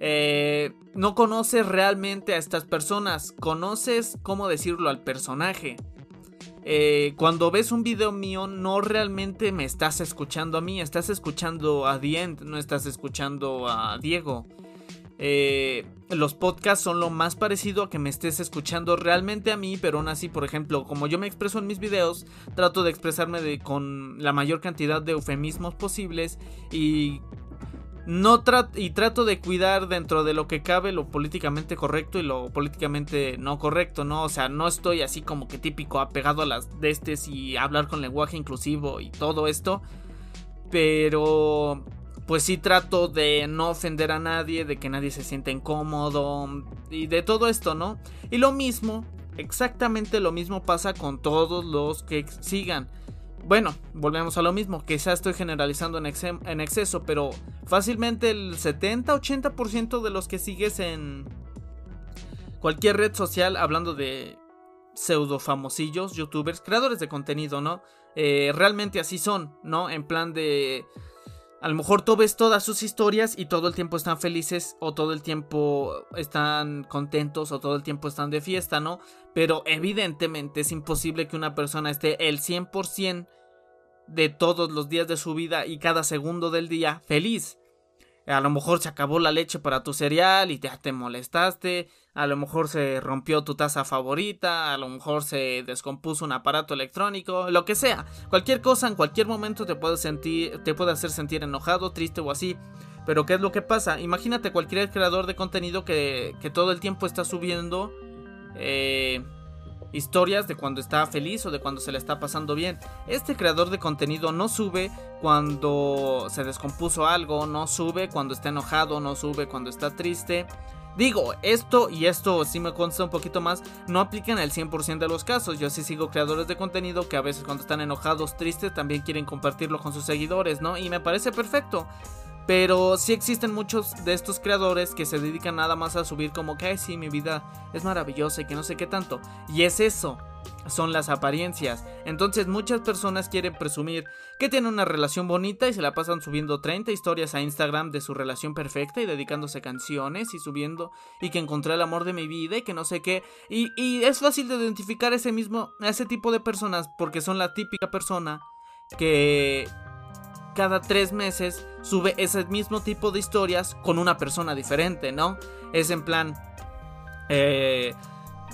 [0.00, 5.76] eh, no conoces realmente a estas personas, conoces, cómo decirlo, al personaje.
[6.68, 11.86] Eh, cuando ves un video mío, no realmente me estás escuchando a mí, estás escuchando
[11.86, 14.46] a Dient, no estás escuchando a Diego.
[15.16, 19.76] Eh, los podcasts son lo más parecido a que me estés escuchando realmente a mí,
[19.76, 22.26] pero aún así, por ejemplo, como yo me expreso en mis videos,
[22.56, 26.36] trato de expresarme con la mayor cantidad de eufemismos posibles
[26.72, 27.20] y
[28.06, 28.42] no
[28.76, 33.36] y trato de cuidar dentro de lo que cabe lo políticamente correcto y lo políticamente
[33.38, 34.22] no correcto, ¿no?
[34.22, 37.88] O sea, no estoy así como que típico apegado a las de estes y hablar
[37.88, 39.82] con lenguaje inclusivo y todo esto.
[40.70, 41.84] Pero
[42.26, 46.48] pues sí trato de no ofender a nadie, de que nadie se sienta incómodo
[46.90, 47.98] y de todo esto, ¿no?
[48.30, 49.04] Y lo mismo,
[49.36, 52.88] exactamente lo mismo pasa con todos los que sigan.
[53.46, 56.06] Bueno, volvemos a lo mismo, quizá estoy generalizando en,
[56.60, 57.30] exceso, pero
[57.64, 61.28] fácilmente el 70-80% de los que sigues en
[62.58, 64.36] cualquier red social, hablando de
[64.94, 67.82] pseudo famosillos, youtubers, creadores de contenido, ¿no?
[68.16, 69.90] Eh, realmente así son, ¿no?
[69.90, 70.84] En plan de...
[71.62, 74.92] A lo mejor tú ves todas sus historias y todo el tiempo están felices o
[74.92, 78.98] todo el tiempo están contentos o todo el tiempo están de fiesta, ¿no?
[79.34, 83.26] Pero evidentemente es imposible que una persona esté el 100%
[84.08, 87.58] de todos los días de su vida y cada segundo del día feliz.
[88.26, 91.88] A lo mejor se acabó la leche para tu cereal y ya te molestaste.
[92.12, 94.74] A lo mejor se rompió tu taza favorita.
[94.74, 97.50] A lo mejor se descompuso un aparato electrónico.
[97.50, 98.04] Lo que sea.
[98.28, 102.32] Cualquier cosa en cualquier momento te puede, sentir, te puede hacer sentir enojado, triste o
[102.32, 102.56] así.
[103.06, 104.00] Pero ¿qué es lo que pasa?
[104.00, 107.92] Imagínate cualquier creador de contenido que, que todo el tiempo está subiendo.
[108.56, 109.22] Eh,
[109.96, 112.78] historias de cuando está feliz o de cuando se le está pasando bien.
[113.06, 119.00] Este creador de contenido no sube cuando se descompuso algo, no sube cuando está enojado,
[119.00, 120.46] no sube cuando está triste.
[120.96, 125.08] Digo, esto y esto sí me consta un poquito más, no aplican el 100% de
[125.08, 125.58] los casos.
[125.58, 129.26] Yo sí sigo creadores de contenido que a veces cuando están enojados, tristes, también quieren
[129.26, 130.78] compartirlo con sus seguidores, ¿no?
[130.78, 131.86] Y me parece perfecto.
[132.46, 136.56] Pero sí existen muchos de estos creadores que se dedican nada más a subir como
[136.56, 139.20] que, ay, sí, mi vida es maravillosa y que no sé qué tanto.
[139.48, 140.18] Y es eso,
[140.68, 141.84] son las apariencias.
[142.04, 144.04] Entonces muchas personas quieren presumir
[144.38, 148.00] que tienen una relación bonita y se la pasan subiendo 30 historias a Instagram de
[148.00, 152.26] su relación perfecta y dedicándose canciones y subiendo y que encontré el amor de mi
[152.26, 153.22] vida y que no sé qué.
[153.48, 157.54] Y, es fácil de identificar ese mismo, a ese tipo de personas porque son la
[157.54, 158.40] típica persona
[158.98, 159.68] que
[160.56, 165.38] cada tres meses sube ese mismo tipo de historias con una persona diferente, ¿no?
[165.72, 166.34] Es en plan...
[167.28, 167.94] Eh,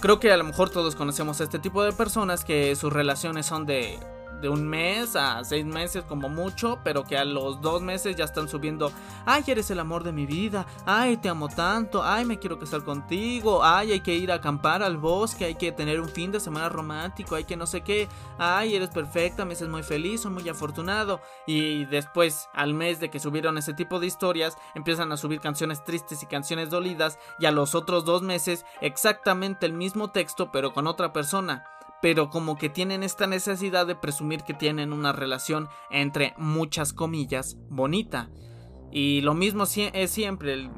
[0.00, 3.46] creo que a lo mejor todos conocemos a este tipo de personas que sus relaciones
[3.46, 3.98] son de
[4.42, 8.24] de un mes a seis meses como mucho, pero que a los dos meses ya
[8.24, 8.92] están subiendo,
[9.24, 12.82] ay, eres el amor de mi vida, ay, te amo tanto, ay, me quiero casar
[12.82, 16.40] contigo, ay, hay que ir a acampar al bosque, hay que tener un fin de
[16.40, 20.32] semana romántico, hay que no sé qué, ay, eres perfecta, me haces muy feliz, soy
[20.32, 21.20] muy afortunado.
[21.46, 25.84] Y después, al mes de que subieron ese tipo de historias, empiezan a subir canciones
[25.84, 30.72] tristes y canciones dolidas, y a los otros dos meses, exactamente el mismo texto, pero
[30.72, 31.64] con otra persona
[32.02, 37.56] pero como que tienen esta necesidad de presumir que tienen una relación entre muchas comillas
[37.70, 38.28] bonita.
[38.90, 40.68] Y lo mismo es siempre,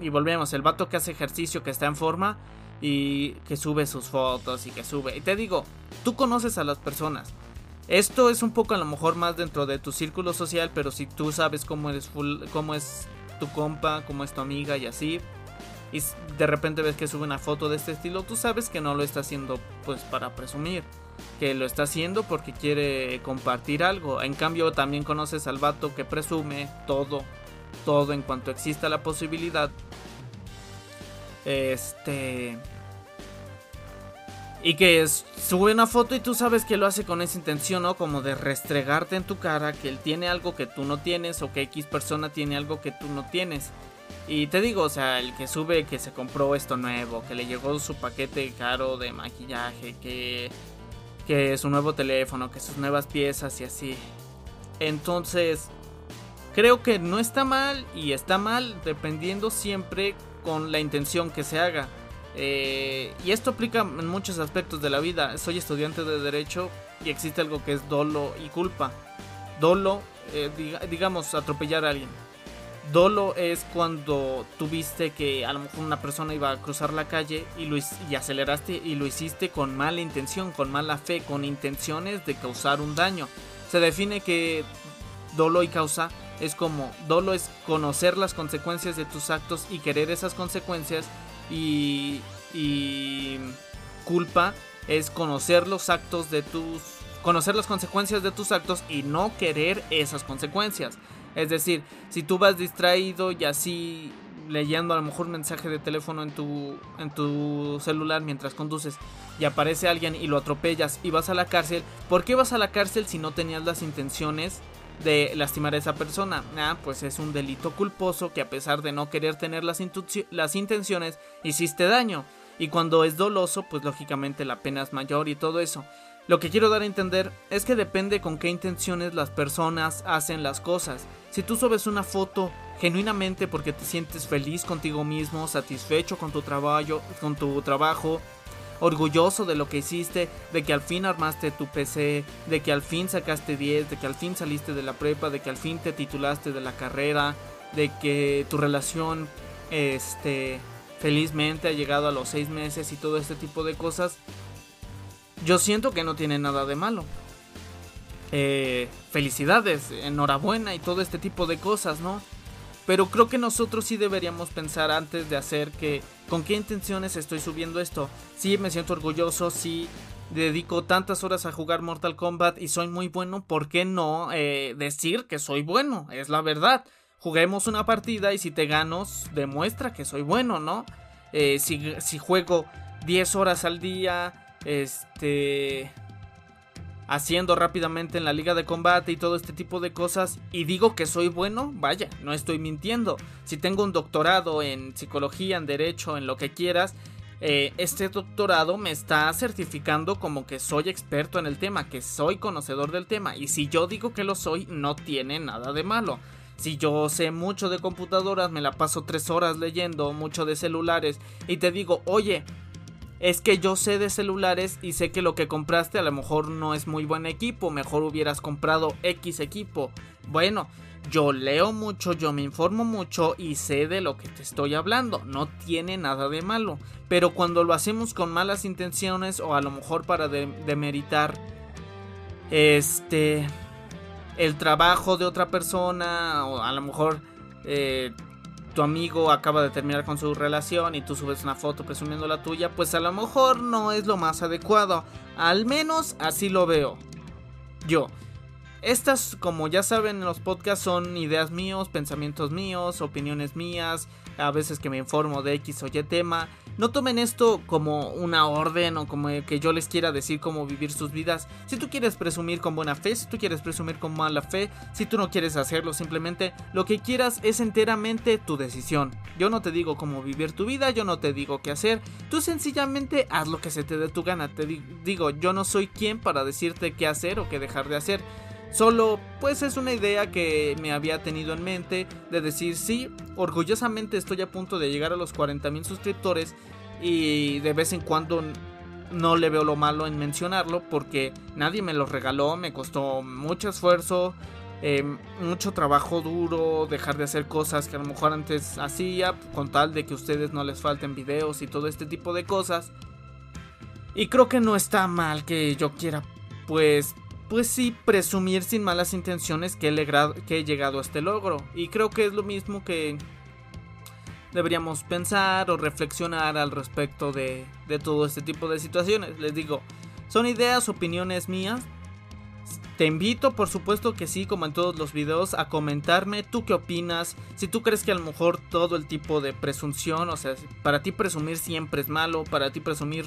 [0.00, 2.38] y volvemos, el vato que hace ejercicio, que está en forma
[2.80, 5.16] y que sube sus fotos y que sube.
[5.16, 5.64] Y te digo,
[6.02, 7.34] tú conoces a las personas.
[7.86, 11.06] Esto es un poco a lo mejor más dentro de tu círculo social, pero si
[11.06, 12.10] tú sabes cómo eres
[12.52, 13.06] cómo es
[13.38, 15.20] tu compa, cómo es tu amiga y así,
[15.92, 16.02] y
[16.38, 19.02] de repente ves que sube una foto de este estilo, tú sabes que no lo
[19.02, 20.84] está haciendo pues para presumir,
[21.38, 24.22] que lo está haciendo porque quiere compartir algo.
[24.22, 27.24] En cambio también conoces al vato que presume todo,
[27.84, 29.70] todo en cuanto exista la posibilidad.
[31.44, 32.58] Este
[34.62, 37.94] Y que sube una foto y tú sabes que lo hace con esa intención, ¿no?
[37.94, 41.50] Como de restregarte en tu cara que él tiene algo que tú no tienes o
[41.50, 43.70] que X persona tiene algo que tú no tienes.
[44.28, 47.46] Y te digo, o sea, el que sube que se compró esto nuevo, que le
[47.46, 50.50] llegó su paquete caro de maquillaje, que,
[51.26, 53.96] que su nuevo teléfono, que sus nuevas piezas y así.
[54.78, 55.68] Entonces,
[56.54, 61.58] creo que no está mal y está mal dependiendo siempre con la intención que se
[61.58, 61.88] haga.
[62.36, 65.36] Eh, y esto aplica en muchos aspectos de la vida.
[65.38, 66.70] Soy estudiante de derecho
[67.04, 68.92] y existe algo que es dolo y culpa.
[69.58, 70.02] Dolo,
[70.32, 70.50] eh,
[70.88, 72.08] digamos, atropellar a alguien
[72.92, 77.44] Dolo es cuando tuviste que a lo mejor una persona iba a cruzar la calle
[77.56, 82.26] y, lo, y aceleraste y lo hiciste con mala intención, con mala fe, con intenciones
[82.26, 83.28] de causar un daño.
[83.70, 84.64] Se define que
[85.36, 90.10] dolo y causa es como dolo es conocer las consecuencias de tus actos y querer
[90.10, 91.06] esas consecuencias
[91.50, 92.20] y,
[92.54, 93.38] y
[94.04, 94.54] culpa
[94.88, 96.82] es conocer los actos de tus
[97.22, 100.98] conocer las consecuencias de tus actos y no querer esas consecuencias.
[101.34, 104.12] Es decir, si tú vas distraído y así
[104.48, 108.96] leyendo a lo mejor un mensaje de teléfono en tu, en tu celular mientras conduces
[109.38, 112.58] y aparece alguien y lo atropellas y vas a la cárcel, ¿por qué vas a
[112.58, 114.60] la cárcel si no tenías las intenciones
[115.04, 116.42] de lastimar a esa persona?
[116.56, 119.80] Ah, pues es un delito culposo que a pesar de no querer tener las,
[120.30, 122.24] las intenciones, hiciste daño.
[122.58, 125.82] Y cuando es doloso, pues lógicamente la pena es mayor y todo eso.
[126.30, 130.44] Lo que quiero dar a entender es que depende con qué intenciones las personas hacen
[130.44, 131.04] las cosas.
[131.32, 136.42] Si tú subes una foto genuinamente porque te sientes feliz contigo mismo, satisfecho con tu
[136.42, 138.20] trabajo, con tu trabajo,
[138.78, 142.82] orgulloso de lo que hiciste, de que al fin armaste tu PC, de que al
[142.82, 145.80] fin sacaste 10, de que al fin saliste de la prepa, de que al fin
[145.80, 147.34] te titulaste de la carrera,
[147.72, 149.28] de que tu relación
[149.72, 150.60] este
[151.00, 154.18] felizmente ha llegado a los seis meses y todo este tipo de cosas,
[155.44, 157.04] yo siento que no tiene nada de malo.
[158.32, 162.22] Eh, felicidades, enhorabuena y todo este tipo de cosas, ¿no?
[162.86, 167.40] Pero creo que nosotros sí deberíamos pensar antes de hacer que con qué intenciones estoy
[167.40, 168.08] subiendo esto.
[168.36, 169.88] Sí, me siento orgulloso, sí
[170.30, 174.74] dedico tantas horas a jugar Mortal Kombat y soy muy bueno, ¿por qué no eh,
[174.76, 176.06] decir que soy bueno?
[176.12, 176.84] Es la verdad.
[177.18, 180.86] Juguemos una partida y si te gano, demuestra que soy bueno, ¿no?
[181.32, 182.64] Eh, si, si juego
[183.06, 185.90] 10 horas al día, este
[187.10, 190.94] haciendo rápidamente en la liga de combate y todo este tipo de cosas y digo
[190.94, 193.16] que soy bueno, vaya, no estoy mintiendo.
[193.44, 196.94] Si tengo un doctorado en psicología, en derecho, en lo que quieras,
[197.40, 202.36] eh, este doctorado me está certificando como que soy experto en el tema, que soy
[202.36, 206.20] conocedor del tema y si yo digo que lo soy, no tiene nada de malo.
[206.56, 211.18] Si yo sé mucho de computadoras, me la paso tres horas leyendo, mucho de celulares
[211.48, 212.44] y te digo, oye,
[213.20, 216.48] es que yo sé de celulares y sé que lo que compraste a lo mejor
[216.48, 219.90] no es muy buen equipo, mejor hubieras comprado X equipo.
[220.28, 220.68] Bueno,
[221.10, 225.22] yo leo mucho, yo me informo mucho y sé de lo que te estoy hablando,
[225.26, 226.78] no tiene nada de malo.
[227.08, 231.34] Pero cuando lo hacemos con malas intenciones o a lo mejor para demeritar
[232.50, 233.46] este
[234.38, 237.20] el trabajo de otra persona o a lo mejor
[237.64, 238.12] eh,
[238.74, 242.42] tu amigo acaba de terminar con su relación y tú subes una foto presumiendo la
[242.42, 245.04] tuya, pues a lo mejor no es lo más adecuado.
[245.36, 246.96] Al menos así lo veo.
[247.86, 248.08] Yo.
[248.82, 254.50] Estas, como ya saben en los podcasts, son ideas míos, pensamientos míos, opiniones mías, a
[254.52, 256.48] veces que me informo de X o Y tema.
[256.80, 260.90] No tomen esto como una orden o como que yo les quiera decir cómo vivir
[260.90, 261.46] sus vidas.
[261.66, 265.04] Si tú quieres presumir con buena fe, si tú quieres presumir con mala fe, si
[265.04, 269.14] tú no quieres hacerlo, simplemente lo que quieras es enteramente tu decisión.
[269.38, 272.00] Yo no te digo cómo vivir tu vida, yo no te digo qué hacer.
[272.30, 274.48] Tú sencillamente haz lo que se te dé tu gana.
[274.48, 278.22] Te digo, yo no soy quien para decirte qué hacer o qué dejar de hacer.
[278.72, 284.16] Solo, pues es una idea que me había tenido en mente de decir, sí, orgullosamente
[284.16, 286.54] estoy a punto de llegar a los 40.000 suscriptores
[287.02, 288.44] y de vez en cuando
[289.10, 293.70] no le veo lo malo en mencionarlo porque nadie me lo regaló, me costó mucho
[293.70, 294.34] esfuerzo,
[294.82, 299.70] em, mucho trabajo duro, dejar de hacer cosas que a lo mejor antes hacía con
[299.70, 302.92] tal de que ustedes no les falten videos y todo este tipo de cosas.
[304.14, 306.22] Y creo que no está mal que yo quiera
[306.66, 307.16] pues
[307.50, 311.56] pues sí, presumir sin malas intenciones que he, que he llegado a este logro.
[311.74, 313.18] Y creo que es lo mismo que
[314.52, 319.38] deberíamos pensar o reflexionar al respecto de, de todo este tipo de situaciones.
[319.40, 319.82] Les digo,
[320.28, 321.80] son ideas, opiniones mías.
[323.00, 326.74] Te invito, por supuesto que sí, como en todos los videos, a comentarme tú qué
[326.74, 327.34] opinas.
[327.56, 331.02] Si tú crees que a lo mejor todo el tipo de presunción, o sea, para
[331.02, 333.24] ti presumir siempre es malo, para ti presumir,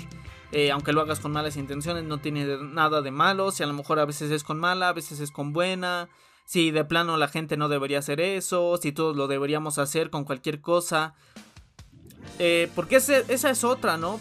[0.52, 3.50] eh, aunque lo hagas con malas intenciones, no tiene nada de malo.
[3.50, 6.08] Si a lo mejor a veces es con mala, a veces es con buena.
[6.46, 10.24] Si de plano la gente no debería hacer eso, si todos lo deberíamos hacer con
[10.24, 11.16] cualquier cosa.
[12.38, 14.20] Eh, porque esa es otra, ¿no?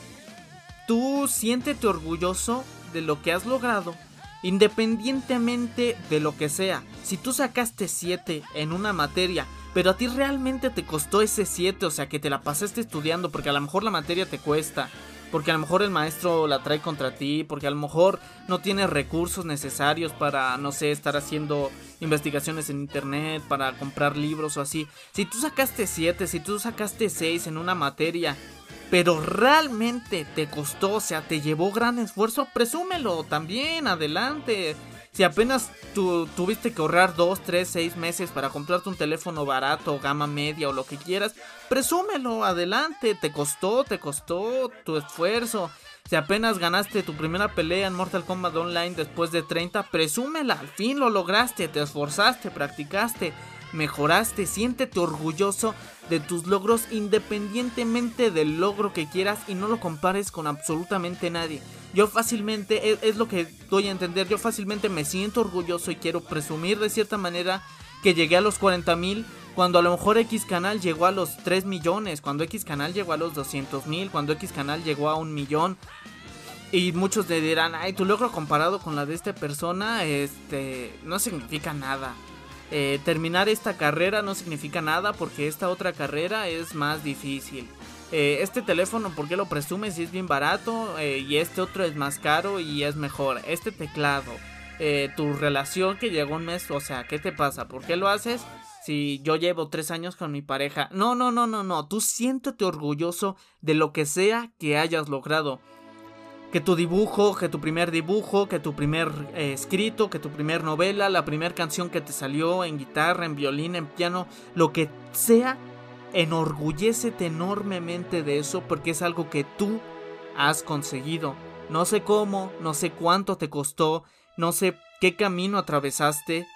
[0.89, 3.95] Tú siéntete orgulloso de lo que has logrado
[4.43, 10.09] Independientemente de lo que sea, si tú sacaste 7 en una materia, pero a ti
[10.09, 13.61] realmente te costó ese 7, o sea que te la pasaste estudiando porque a lo
[13.61, 14.91] mejor la materia te cuesta,
[15.31, 18.61] porque a lo mejor el maestro la trae contra ti, porque a lo mejor no
[18.61, 24.61] tienes recursos necesarios para, no sé, estar haciendo investigaciones en internet, para comprar libros o
[24.61, 24.87] así.
[25.13, 28.37] Si tú sacaste 7, si tú sacaste 6 en una materia
[28.93, 34.77] pero realmente te costó, o sea, te llevó gran esfuerzo, presúmelo también, adelante.
[35.13, 39.99] Si apenas tú tuviste que ahorrar 2, 3, 6 meses para comprarte un teléfono barato,
[39.99, 41.35] gama media o lo que quieras,
[41.71, 45.71] presúmelo, adelante, te costó, te costó tu esfuerzo.
[46.11, 50.69] Si apenas ganaste tu primera pelea en Mortal Kombat Online después de 30, presúmela, al
[50.69, 53.33] fin lo lograste, te esforzaste, practicaste
[53.73, 55.75] mejoraste, siéntete orgulloso
[56.11, 61.63] de tus logros independientemente del logro que quieras y no lo compares con absolutamente nadie.
[61.95, 66.21] Yo fácilmente, es, lo que doy a entender, yo fácilmente me siento orgulloso y quiero
[66.21, 67.63] presumir de cierta manera
[68.03, 71.37] que llegué a los 40 mil cuando a lo mejor X canal llegó a los
[71.39, 75.17] 3 millones, cuando X canal llegó a los 200 mil, cuando X canal llegó a
[75.17, 75.77] un millón.
[76.73, 81.19] Y muchos le dirán, ay, tu logro comparado con la de esta persona, este, no
[81.19, 82.15] significa nada.
[82.75, 87.69] Eh, terminar esta carrera no significa nada porque esta otra carrera es más difícil.
[88.13, 90.99] Eh, este teléfono, ¿por qué lo presumes si es bien barato?
[90.99, 93.43] Eh, y este otro es más caro y es mejor.
[93.47, 94.33] Este teclado,
[95.17, 97.69] tu relación que llegó un mes, o sea, ¿qué te pasa?
[97.69, 98.43] ¿Por qué lo haces?
[98.85, 100.89] Si yo llevo tres años con mi pareja.
[100.93, 101.87] No, no, no, no, no.
[101.87, 105.61] Tú siéntete orgulloso de lo que sea que hayas logrado
[106.53, 110.63] que tu dibujo, que tu primer dibujo, que tu primer eh, escrito, que tu primer
[110.63, 114.91] novela, la primera canción que te salió en guitarra, en violín, en piano, lo que
[115.13, 115.57] sea,
[116.13, 119.81] enorgullécete enormemente de eso porque es algo que tú
[120.37, 121.35] has conseguido.
[121.71, 124.05] No sé cómo, no sé cuánto te costó,
[124.37, 126.47] no sé qué camino atravesaste,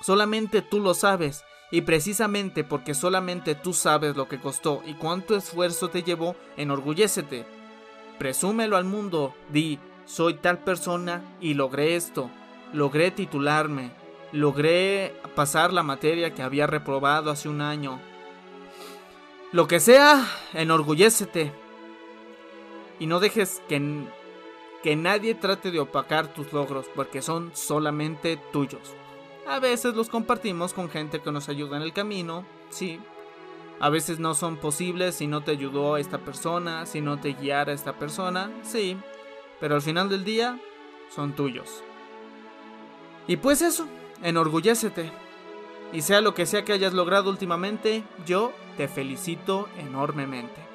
[0.00, 1.44] solamente tú lo sabes.
[1.70, 7.61] Y precisamente porque solamente tú sabes lo que costó y cuánto esfuerzo te llevó, enorgullécete
[8.18, 12.30] Presúmelo al mundo, di, soy tal persona y logré esto,
[12.72, 13.90] logré titularme,
[14.32, 18.00] logré pasar la materia que había reprobado hace un año.
[19.52, 21.52] Lo que sea, enorgullécete.
[22.98, 24.06] Y no dejes que,
[24.82, 28.94] que nadie trate de opacar tus logros, porque son solamente tuyos.
[29.46, 33.00] A veces los compartimos con gente que nos ayuda en el camino, sí,
[33.80, 37.72] a veces no son posibles si no te ayudó esta persona, si no te guiara
[37.72, 38.96] esta persona, sí,
[39.60, 40.58] pero al final del día
[41.14, 41.82] son tuyos.
[43.26, 43.86] Y pues eso,
[44.22, 45.10] enorgullécete.
[45.92, 50.71] Y sea lo que sea que hayas logrado últimamente, yo te felicito enormemente.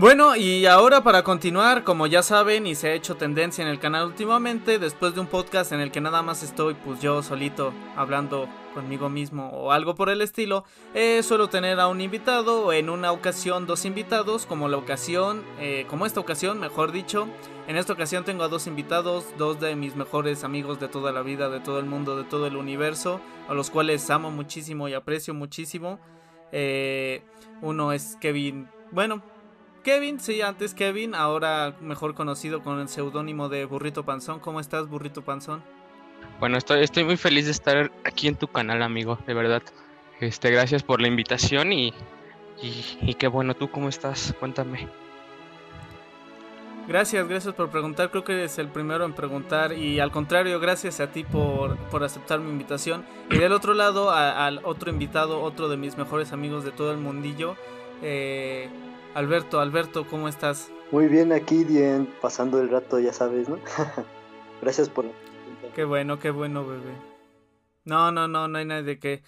[0.00, 3.80] Bueno, y ahora para continuar, como ya saben y se ha hecho tendencia en el
[3.80, 7.72] canal últimamente, después de un podcast en el que nada más estoy pues yo solito
[7.96, 12.72] hablando conmigo mismo o algo por el estilo, eh, suelo tener a un invitado o
[12.72, 17.26] en una ocasión dos invitados, como la ocasión, eh, como esta ocasión, mejor dicho.
[17.66, 21.22] En esta ocasión tengo a dos invitados, dos de mis mejores amigos de toda la
[21.22, 24.94] vida, de todo el mundo, de todo el universo, a los cuales amo muchísimo y
[24.94, 25.98] aprecio muchísimo.
[26.52, 27.24] Eh,
[27.62, 29.22] uno es Kevin, bueno,
[29.88, 34.38] Kevin, sí, antes Kevin, ahora mejor conocido con el seudónimo de Burrito Panzón.
[34.38, 35.62] ¿Cómo estás, Burrito Panzón?
[36.40, 39.62] Bueno, estoy, estoy muy feliz de estar aquí en tu canal, amigo, de verdad.
[40.20, 41.94] Este, gracias por la invitación y,
[42.60, 44.34] y, qué bueno, ¿tú cómo estás?
[44.38, 44.90] Cuéntame.
[46.86, 48.10] Gracias, gracias por preguntar.
[48.10, 49.72] Creo que eres el primero en preguntar.
[49.72, 53.06] Y al contrario, gracias a ti por, por aceptar mi invitación.
[53.30, 56.98] Y del otro lado, al otro invitado, otro de mis mejores amigos de todo el
[56.98, 57.56] mundillo.
[58.02, 58.68] Eh,
[59.14, 60.70] Alberto, Alberto, ¿cómo estás?
[60.90, 63.58] Muy bien aquí, bien, pasando el rato, ya sabes, ¿no?
[64.62, 65.06] Gracias por...
[65.74, 66.92] Qué bueno, qué bueno, bebé.
[67.84, 69.22] No, no, no, no hay nada de qué.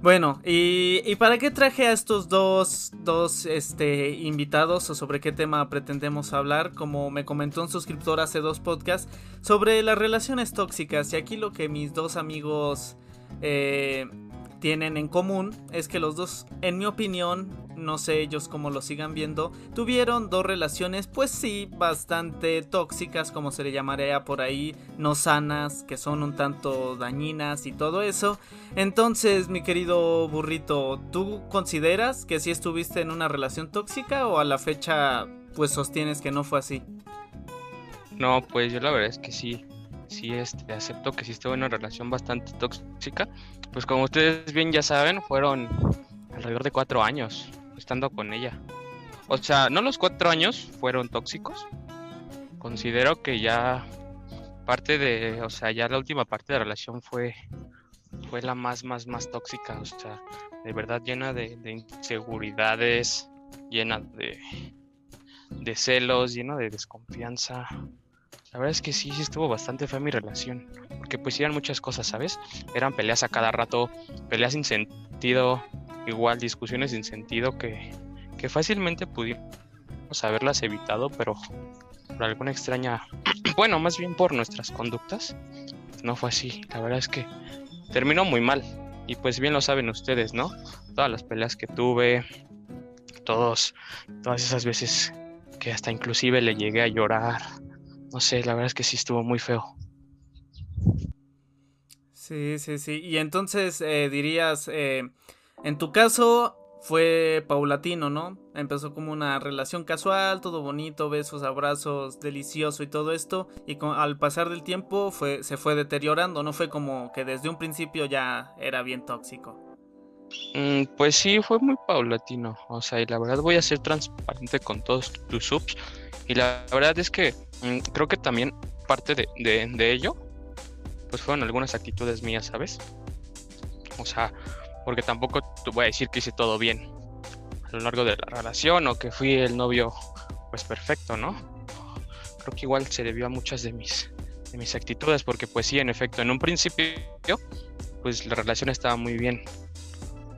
[0.00, 5.32] Bueno, y, y, para qué traje a estos dos, dos este, invitados o sobre qué
[5.32, 6.74] tema pretendemos hablar?
[6.74, 11.12] Como me comentó un suscriptor hace dos podcasts, sobre las relaciones tóxicas.
[11.12, 12.96] Y aquí lo que mis dos amigos
[13.42, 14.06] eh,
[14.60, 18.82] tienen en común es que los dos, en mi opinión, no sé ellos cómo lo
[18.82, 24.74] sigan viendo, tuvieron dos relaciones, pues sí, bastante tóxicas, como se le llamaría por ahí,
[24.98, 28.38] no sanas, que son un tanto dañinas y todo eso.
[28.76, 34.44] Entonces, mi querido burrito, ¿tú consideras que sí estuviste en una relación tóxica o a
[34.44, 36.82] la fecha pues sostienes que no fue así?
[38.12, 39.64] No, pues yo la verdad es que sí,
[40.08, 43.28] sí este, acepto que sí estuve en una relación bastante tóxica.
[43.72, 45.68] Pues como ustedes bien ya saben, fueron
[46.34, 48.58] alrededor de cuatro años estando con ella.
[49.26, 51.66] O sea, no los cuatro años fueron tóxicos.
[52.58, 53.86] Considero que ya
[54.64, 57.34] parte de, o sea, ya la última parte de la relación fue,
[58.30, 59.78] fue la más, más, más tóxica.
[59.80, 60.22] O sea,
[60.64, 63.30] de verdad llena de, de inseguridades,
[63.70, 64.38] llena de,
[65.50, 67.66] de celos, llena de desconfianza.
[68.52, 70.68] La verdad es que sí, sí estuvo bastante fea mi relación.
[70.98, 72.38] Porque pues eran muchas cosas, ¿sabes?
[72.74, 73.90] Eran peleas a cada rato,
[74.28, 75.64] peleas sin sentido,
[76.06, 77.90] igual discusiones sin sentido que,
[78.38, 79.42] que fácilmente pudimos
[80.22, 81.34] haberlas evitado, pero
[82.08, 83.02] por alguna extraña,
[83.56, 85.36] bueno, más bien por nuestras conductas,
[86.02, 86.62] no fue así.
[86.70, 87.26] La verdad es que
[87.92, 88.62] terminó muy mal.
[89.06, 90.50] Y pues bien lo saben ustedes, ¿no?
[90.94, 92.24] Todas las peleas que tuve,
[93.24, 93.74] todos,
[94.22, 95.12] todas esas veces
[95.60, 97.42] que hasta inclusive le llegué a llorar.
[98.12, 99.76] No sé, la verdad es que sí estuvo muy feo.
[102.12, 103.00] Sí, sí, sí.
[103.02, 105.02] Y entonces eh, dirías, eh,
[105.64, 108.36] en tu caso fue paulatino, ¿no?
[108.54, 113.48] Empezó como una relación casual, todo bonito, besos, abrazos, delicioso y todo esto.
[113.66, 117.48] Y con, al pasar del tiempo fue, se fue deteriorando, no fue como que desde
[117.48, 119.58] un principio ya era bien tóxico.
[120.54, 122.58] Mm, pues sí, fue muy paulatino.
[122.68, 125.76] O sea, y la verdad voy a ser transparente con todos tus subs.
[126.28, 128.54] Y la verdad es que mm, creo que también
[128.86, 130.14] parte de, de, de ello,
[131.08, 132.78] pues fueron algunas actitudes mías, ¿sabes?
[133.98, 134.34] O sea,
[134.84, 136.88] porque tampoco te voy a decir que hice todo bien
[137.64, 139.92] a lo largo de la relación o que fui el novio
[140.50, 141.34] pues perfecto, ¿no?
[142.38, 144.10] Creo que igual se debió a muchas de mis
[144.52, 147.40] de mis actitudes porque pues sí, en efecto, en un principio
[148.02, 149.42] pues la relación estaba muy bien.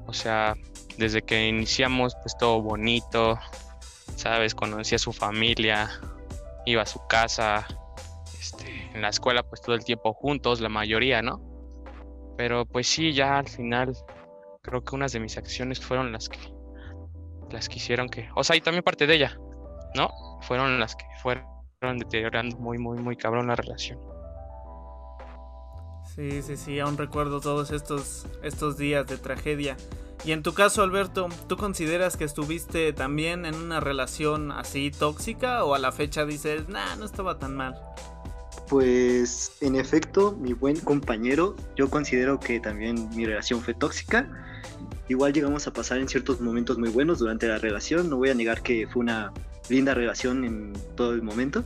[0.07, 0.57] O sea,
[0.97, 3.39] desde que iniciamos pues todo bonito,
[4.17, 4.55] ¿sabes?
[4.55, 5.91] Conocí a su familia,
[6.65, 7.67] iba a su casa,
[8.39, 11.43] este, en la escuela pues todo el tiempo juntos, la mayoría, ¿no?
[12.39, 13.97] Pero pues sí, ya al final
[14.67, 16.39] creo que unas de mis acciones fueron las que
[17.51, 19.39] las que hicieron que, o sea, y también parte de ella,
[19.95, 20.11] ¿no?
[20.43, 21.47] Fueron las que fueron
[21.97, 24.01] deteriorando muy, muy, muy cabrón la relación.
[26.15, 29.77] Sí, sí, sí, aún recuerdo todos estos, estos días de tragedia.
[30.25, 35.63] Y en tu caso, Alberto, ¿tú consideras que estuviste también en una relación así tóxica
[35.65, 37.79] o a la fecha dices, nah, no estaba tan mal?
[38.69, 44.29] Pues en efecto, mi buen compañero, yo considero que también mi relación fue tóxica.
[45.09, 48.11] Igual llegamos a pasar en ciertos momentos muy buenos durante la relación.
[48.11, 49.33] No voy a negar que fue una
[49.69, 51.65] linda relación en todo el momento.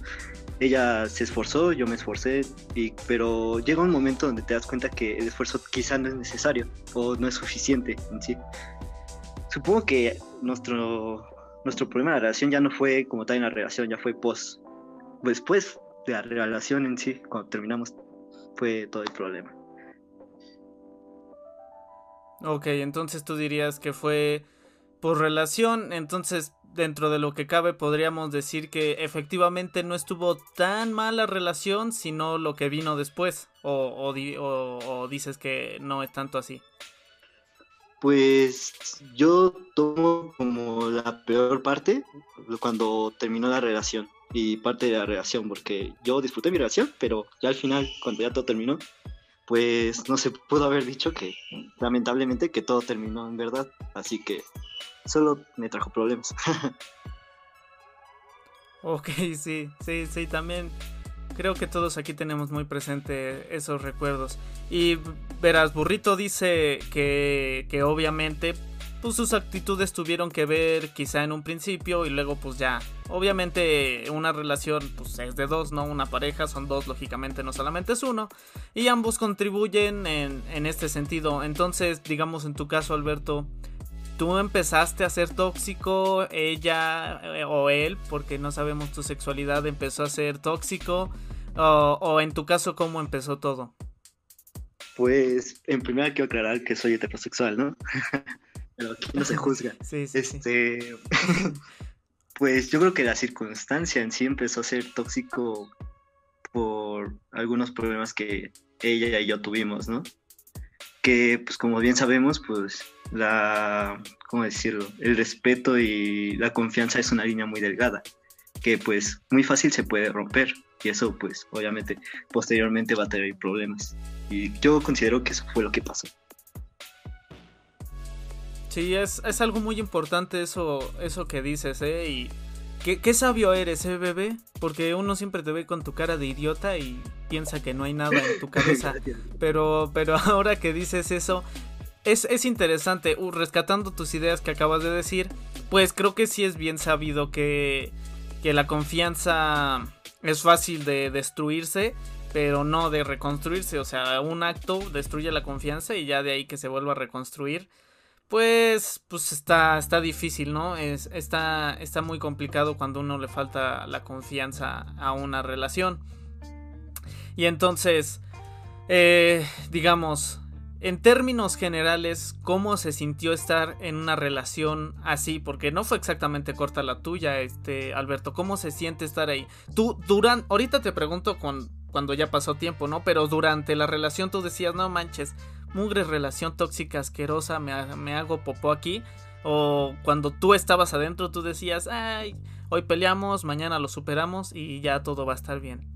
[0.59, 2.43] Ella se esforzó, yo me esforcé,
[2.75, 6.15] y, pero llega un momento donde te das cuenta que el esfuerzo quizá no es
[6.15, 8.37] necesario o no es suficiente en sí.
[9.51, 11.27] Supongo que nuestro,
[11.65, 14.13] nuestro problema de la relación ya no fue como tal en la relación, ya fue
[14.13, 14.61] post.
[15.23, 17.95] Después de la relación en sí, cuando terminamos,
[18.57, 19.60] fue todo el problema.
[22.43, 24.45] Ok, entonces tú dirías que fue
[25.01, 30.93] por relación, entonces dentro de lo que cabe podríamos decir que efectivamente no estuvo tan
[30.93, 36.13] mala relación, sino lo que vino después, o, o, o, o dices que no es
[36.13, 36.63] tanto así.
[38.01, 38.73] Pues
[39.15, 42.03] yo tomo como la peor parte
[42.59, 47.27] cuando terminó la relación y parte de la relación, porque yo disfruté mi relación, pero
[47.43, 48.79] ya al final, cuando ya todo terminó,
[49.51, 51.35] pues no se pudo haber dicho que
[51.81, 54.45] lamentablemente que todo terminó en verdad, así que
[55.07, 56.33] solo me trajo problemas.
[58.85, 60.71] ok, sí, sí, sí, también
[61.37, 64.39] creo que todos aquí tenemos muy presente esos recuerdos.
[64.71, 64.99] Y
[65.43, 68.55] verás, Burrito dice que, que obviamente
[69.01, 72.81] pues sus actitudes tuvieron que ver quizá en un principio y luego pues ya.
[73.09, 75.85] Obviamente una relación pues es de dos, ¿no?
[75.85, 78.29] Una pareja son dos, lógicamente no solamente es uno.
[78.75, 81.43] Y ambos contribuyen en, en este sentido.
[81.43, 83.47] Entonces, digamos en tu caso, Alberto,
[84.19, 90.03] tú empezaste a ser tóxico, ella eh, o él, porque no sabemos tu sexualidad, empezó
[90.03, 91.11] a ser tóxico.
[91.57, 93.75] O, o en tu caso, ¿cómo empezó todo?
[94.95, 97.77] Pues en primera quiero aclarar que soy heterosexual, ¿no?
[98.81, 99.75] pero aquí no se juzga.
[99.85, 100.95] Sí, sí, este, sí.
[102.35, 105.71] pues yo creo que la circunstancia en sí empezó a ser tóxico
[106.51, 110.03] por algunos problemas que ella y yo tuvimos, ¿no?
[111.03, 114.89] Que, pues como bien sabemos, pues la, ¿cómo decirlo?
[114.99, 118.03] El respeto y la confianza es una línea muy delgada,
[118.63, 121.99] que pues muy fácil se puede romper y eso pues obviamente
[122.31, 123.95] posteriormente va a tener problemas.
[124.31, 126.09] Y yo considero que eso fue lo que pasó.
[128.71, 132.09] Sí, es, es algo muy importante eso, eso que dices, ¿eh?
[132.09, 132.31] Y
[132.85, 134.37] qué, qué sabio eres, ¿eh, bebé?
[134.61, 137.95] Porque uno siempre te ve con tu cara de idiota y piensa que no hay
[137.95, 138.95] nada en tu cabeza.
[139.41, 141.43] pero, pero ahora que dices eso,
[142.05, 143.17] es, es interesante.
[143.19, 145.29] Uh, rescatando tus ideas que acabas de decir,
[145.69, 147.93] pues creo que sí es bien sabido que,
[148.41, 149.85] que la confianza
[150.23, 151.95] es fácil de destruirse,
[152.33, 153.81] pero no de reconstruirse.
[153.81, 156.95] O sea, un acto destruye la confianza y ya de ahí que se vuelva a
[156.95, 157.69] reconstruir.
[158.31, 160.77] Pues, pues está, está difícil, ¿no?
[160.77, 165.99] Es, está, está muy complicado cuando uno le falta la confianza a una relación.
[167.35, 168.21] Y entonces,
[168.89, 170.41] eh, digamos,
[170.81, 175.41] en términos generales, ¿cómo se sintió estar en una relación así?
[175.41, 178.33] Porque no fue exactamente corta la tuya, este, Alberto.
[178.33, 179.49] ¿Cómo se siente estar ahí?
[179.75, 183.03] Tú, durante, ahorita te pregunto con, cuando ya pasó tiempo, ¿no?
[183.03, 185.35] Pero durante la relación tú decías, no manches,
[185.75, 189.03] mugre relación tóxica, asquerosa, me, me hago popó aquí.
[189.43, 192.37] O cuando tú estabas adentro, tú decías, ay,
[192.69, 195.89] hoy peleamos, mañana lo superamos y ya todo va a estar bien.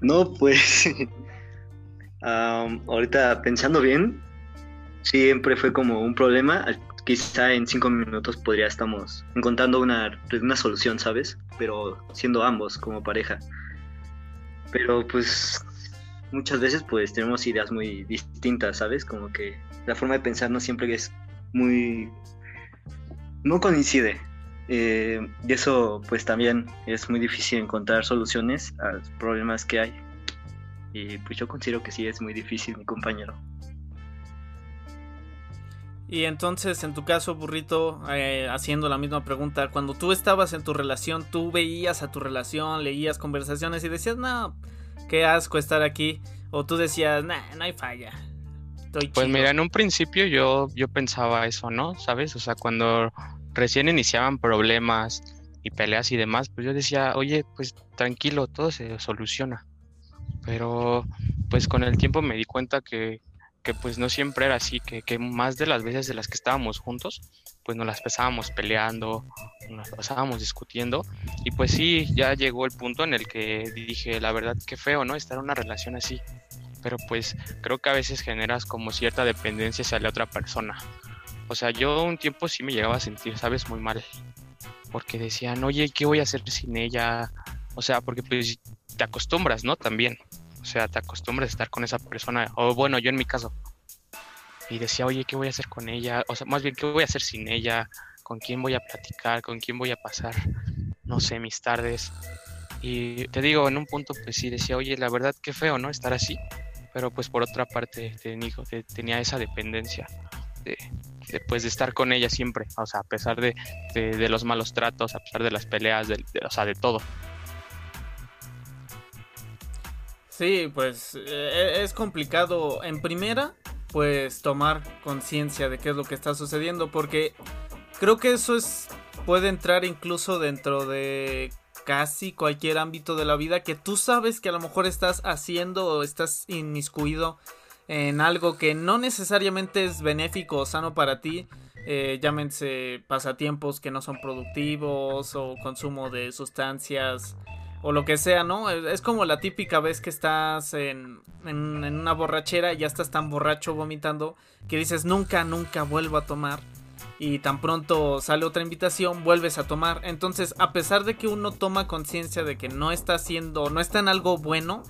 [0.00, 0.88] No, pues
[2.22, 4.22] ahorita pensando bien,
[5.02, 6.66] siempre fue como un problema.
[7.04, 11.38] Quizá en cinco minutos podría estamos encontrando una, pues, una solución, ¿sabes?
[11.58, 13.38] Pero siendo ambos como pareja.
[14.72, 15.64] Pero pues
[16.32, 19.04] muchas veces pues tenemos ideas muy distintas, ¿sabes?
[19.04, 19.56] Como que
[19.86, 21.12] la forma de pensar no siempre es
[21.52, 22.10] muy...
[23.44, 24.20] no coincide.
[24.68, 29.94] Eh, y eso pues también es muy difícil encontrar soluciones a los problemas que hay.
[30.92, 33.34] Y pues yo considero que sí es muy difícil, mi compañero.
[36.08, 40.62] Y entonces, en tu caso, burrito, eh, haciendo la misma pregunta, cuando tú estabas en
[40.62, 44.54] tu relación, tú veías a tu relación, leías conversaciones y decías, no,
[45.08, 46.20] qué asco estar aquí.
[46.50, 48.12] O tú decías, nah, no hay falla.
[49.12, 51.94] pues mira, en un principio yo, yo pensaba eso, ¿no?
[51.96, 52.36] ¿Sabes?
[52.36, 53.12] O sea, cuando
[53.52, 55.22] recién iniciaban problemas
[55.62, 59.66] y peleas y demás, pues yo decía, oye, pues tranquilo, todo se soluciona
[60.46, 61.04] pero
[61.50, 63.20] pues con el tiempo me di cuenta que,
[63.82, 67.20] pues no siempre era así, que, más de las veces de las que estábamos juntos,
[67.66, 69.26] pues nos las pasábamos peleando,
[69.68, 71.04] nos pasábamos discutiendo
[71.44, 75.04] y pues sí, ya llegó el punto en el que dije, la verdad, qué feo,
[75.04, 75.16] ¿no?
[75.16, 76.20] Estar en una relación así,
[76.80, 80.78] pero pues creo que a veces generas como cierta dependencia hacia la otra persona.
[81.48, 84.04] O sea, yo un tiempo sí me llegaba a sentir, sabes, muy mal,
[84.92, 87.32] porque decían, oye, ¿qué voy a hacer sin ella?
[87.74, 88.60] O sea, porque pues
[88.96, 89.74] te acostumbras, ¿no?
[89.74, 90.18] También.
[90.62, 92.52] O sea, te acostumbras a estar con esa persona.
[92.54, 93.52] O bueno, yo en mi caso.
[94.70, 96.24] Y decía, oye, ¿qué voy a hacer con ella?
[96.28, 97.88] O sea, más bien, ¿qué voy a hacer sin ella?
[98.22, 99.42] ¿Con quién voy a platicar?
[99.42, 100.34] ¿Con quién voy a pasar,
[101.04, 102.12] no sé, mis tardes?
[102.82, 105.88] Y te digo, en un punto, pues sí, decía, oye, la verdad, qué feo, ¿no?
[105.88, 106.38] Estar así.
[106.92, 108.16] Pero pues por otra parte,
[108.94, 110.06] tenía esa dependencia
[110.64, 112.66] de, pues, de estar con ella siempre.
[112.76, 113.54] O sea, a pesar de,
[113.94, 117.00] de, los malos tratos, a pesar de las peleas, de, o sea, de todo.
[120.28, 123.54] Sí, pues eh, es complicado en primera,
[123.96, 127.32] pues tomar conciencia de qué es lo que está sucediendo, porque
[127.98, 128.88] creo que eso es
[129.24, 131.50] puede entrar incluso dentro de
[131.86, 135.86] casi cualquier ámbito de la vida que tú sabes que a lo mejor estás haciendo
[135.86, 137.38] o estás inmiscuido
[137.88, 141.48] en algo que no necesariamente es benéfico o sano para ti,
[141.86, 147.34] eh, llámense pasatiempos que no son productivos o consumo de sustancias
[147.86, 148.68] o lo que sea, ¿no?
[148.68, 153.76] Es como la típica vez que estás en, una borrachera y ya estás tan borracho
[153.76, 154.34] vomitando
[154.66, 156.58] que dices nunca, nunca vuelvo a tomar.
[157.20, 160.00] Y tan pronto sale otra invitación, vuelves a tomar.
[160.02, 164.00] Entonces, a pesar de que uno toma conciencia de que no está haciendo, no está
[164.00, 164.82] en algo bueno,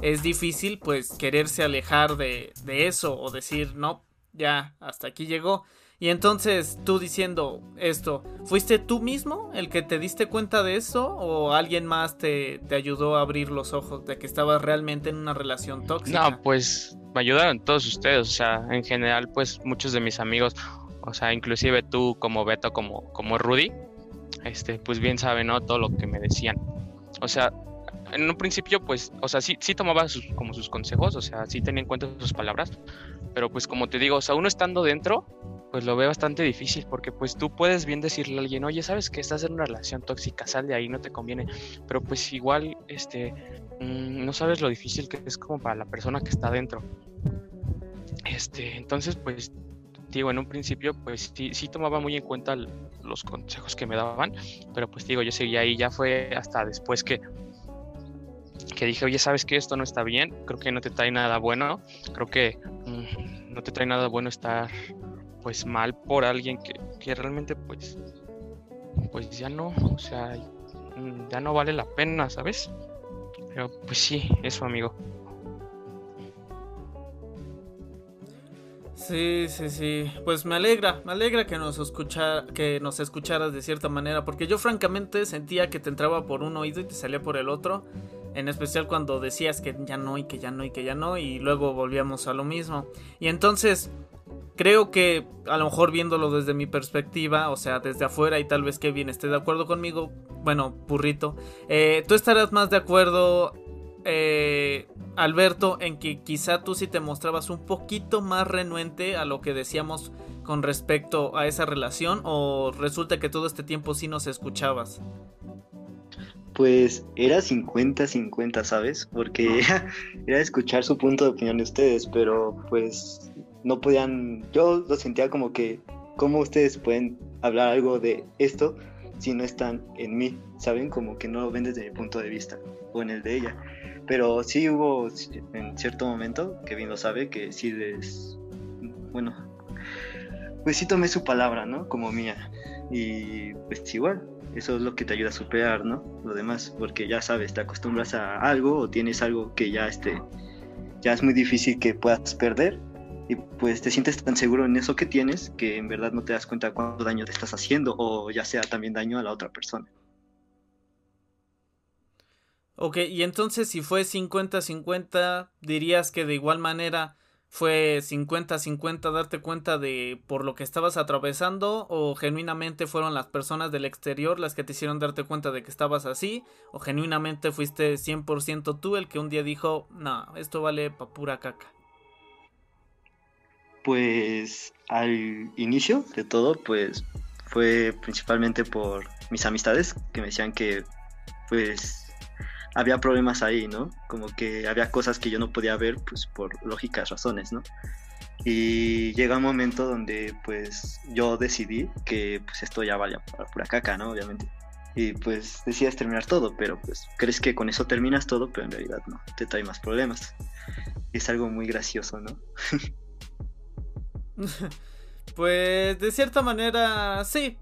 [0.00, 5.64] es difícil pues quererse alejar de eso o decir, no, ya, hasta aquí llegó.
[6.00, 11.08] Y entonces tú diciendo esto, ¿fuiste tú mismo el que te diste cuenta de eso
[11.08, 15.34] o alguien más te, ayudó a abrir los ojos de que estabas realmente en una
[15.34, 16.30] relación tóxica?
[16.30, 20.54] No, pues me ayudaron todos ustedes, o sea, en general pues muchos de mis amigos,
[21.02, 23.72] o sea, inclusive tú como Beto, como, como Rudy,
[24.44, 25.48] este, pues bien saben.
[25.66, 26.56] Todo lo que me decían.
[27.20, 27.52] O sea,
[28.12, 31.46] en un principio, pues, o sea, sí, sí tomaba sus, como sus consejos, o sea,
[31.46, 32.78] sí tenía en cuenta sus palabras,
[33.34, 35.26] pero pues como te digo, o sea, uno estando dentro,
[35.70, 39.10] pues lo ve bastante difícil porque pues tú puedes bien decirle a alguien, oye, sabes
[39.10, 41.46] que estás en una relación tóxica, sal de ahí, no te conviene,
[41.86, 43.32] pero pues igual, este,
[43.80, 46.82] mm, no sabes lo difícil que es como para la persona que está dentro.
[48.24, 49.52] Este, entonces pues
[50.10, 53.96] digo, en un principio, pues sí, sí tomaba muy en cuenta los consejos que me
[53.96, 54.32] daban,
[54.74, 57.20] pero pues digo, yo seguía ahí, ya fue hasta después que,
[58.74, 60.34] que dije, oye, ¿sabes que esto no está bien?
[60.46, 61.82] Creo que no te trae nada bueno,
[62.14, 64.70] creo que mm, no te trae nada bueno estar
[65.42, 67.98] pues mal por alguien que, que realmente pues
[69.12, 70.36] pues ya no, o sea,
[70.96, 72.70] mm, ya no vale la pena, ¿sabes?
[73.48, 74.94] Pero pues sí, eso amigo.
[78.94, 80.12] Sí, sí, sí.
[80.24, 84.46] Pues me alegra, me alegra que nos escucha, que nos escucharas de cierta manera, porque
[84.46, 87.84] yo francamente sentía que te entraba por un oído y te salía por el otro,
[88.34, 91.16] en especial cuando decías que ya no y que ya no y que ya no
[91.16, 92.86] y luego volvíamos a lo mismo.
[93.20, 93.90] Y entonces
[94.56, 98.62] creo que a lo mejor viéndolo desde mi perspectiva, o sea, desde afuera y tal
[98.62, 100.10] vez bien esté de acuerdo conmigo,
[100.42, 101.36] bueno, burrito,
[101.68, 103.54] eh, tú estarás más de acuerdo,
[104.04, 109.40] eh, Alberto, en que quizá tú sí te mostrabas un poquito más renuente a lo
[109.40, 110.12] que decíamos
[110.42, 115.00] con respecto a esa relación o resulta que todo este tiempo sí nos escuchabas.
[116.54, 119.08] Pues era 50-50, ¿sabes?
[119.12, 119.60] Porque
[120.26, 123.30] era escuchar su punto de opinión de ustedes, pero pues
[123.64, 125.80] no podían, yo lo sentía como que,
[126.16, 128.76] ¿cómo ustedes pueden hablar algo de esto
[129.18, 130.38] si no están en mí?
[130.58, 130.90] ¿Saben?
[130.90, 132.58] Como que no lo ven desde mi punto de vista
[132.92, 133.56] o en el de ella.
[134.06, 135.08] Pero sí hubo
[135.52, 138.38] en cierto momento, Kevin lo sabe, que sí les,
[139.12, 139.34] bueno,
[140.64, 141.88] pues sí tomé su palabra, ¿no?
[141.88, 142.50] Como mía.
[142.90, 144.22] Y pues igual,
[144.54, 146.02] eso es lo que te ayuda a superar, ¿no?
[146.24, 150.20] Lo demás, porque ya sabes, te acostumbras a algo o tienes algo que ya este,
[151.00, 152.78] ya es muy difícil que puedas perder
[153.28, 156.32] y pues te sientes tan seguro en eso que tienes que en verdad no te
[156.32, 159.50] das cuenta cuánto daño te estás haciendo o ya sea también daño a la otra
[159.50, 159.86] persona.
[162.76, 167.16] Ok, y entonces si fue 50-50, dirías que de igual manera
[167.48, 173.72] fue 50-50 darte cuenta de por lo que estabas atravesando o genuinamente fueron las personas
[173.72, 177.94] del exterior las que te hicieron darte cuenta de que estabas así o genuinamente fuiste
[177.94, 181.77] 100% tú el que un día dijo, no, esto vale pa' pura caca.
[183.88, 187.04] Pues al inicio de todo, pues
[187.46, 190.84] fue principalmente por mis amistades que me decían que
[191.48, 192.12] pues
[192.74, 193.88] había problemas ahí, ¿no?
[194.06, 197.62] Como que había cosas que yo no podía ver pues por lógicas razones, ¿no?
[198.44, 203.64] Y llega un momento donde pues yo decidí que pues esto ya valía para pura
[203.64, 204.10] caca, ¿no?
[204.10, 204.50] Obviamente.
[204.96, 208.70] Y pues decidas terminar todo, pero pues crees que con eso terminas todo, pero en
[208.72, 210.34] realidad no, te trae más problemas.
[211.14, 212.38] es algo muy gracioso, ¿no?
[215.36, 217.58] pues de cierta manera, sí.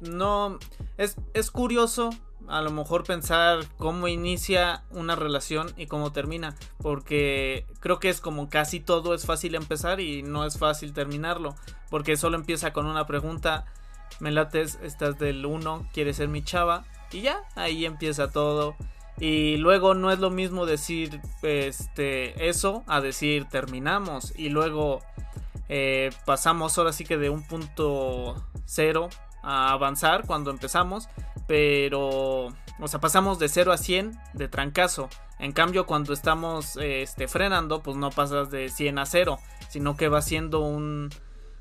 [0.00, 0.58] no.
[0.96, 2.10] Es, es curioso
[2.48, 6.56] a lo mejor pensar cómo inicia una relación y cómo termina.
[6.78, 11.54] Porque creo que es como casi todo es fácil empezar y no es fácil terminarlo.
[11.90, 13.66] Porque solo empieza con una pregunta.
[14.20, 16.84] Me lates, estás del 1, quieres ser mi chava.
[17.12, 18.76] Y ya, ahí empieza todo.
[19.20, 24.32] Y luego no es lo mismo decir este eso a decir terminamos.
[24.36, 25.02] Y luego
[25.68, 29.08] eh, pasamos ahora sí que de un punto cero
[29.42, 31.08] a avanzar cuando empezamos,
[31.46, 35.08] pero, o sea, pasamos de 0 a 100 de trancazo.
[35.38, 39.38] En cambio, cuando estamos este, frenando, pues no pasas de 100 a 0,
[39.68, 41.10] sino que va siendo un,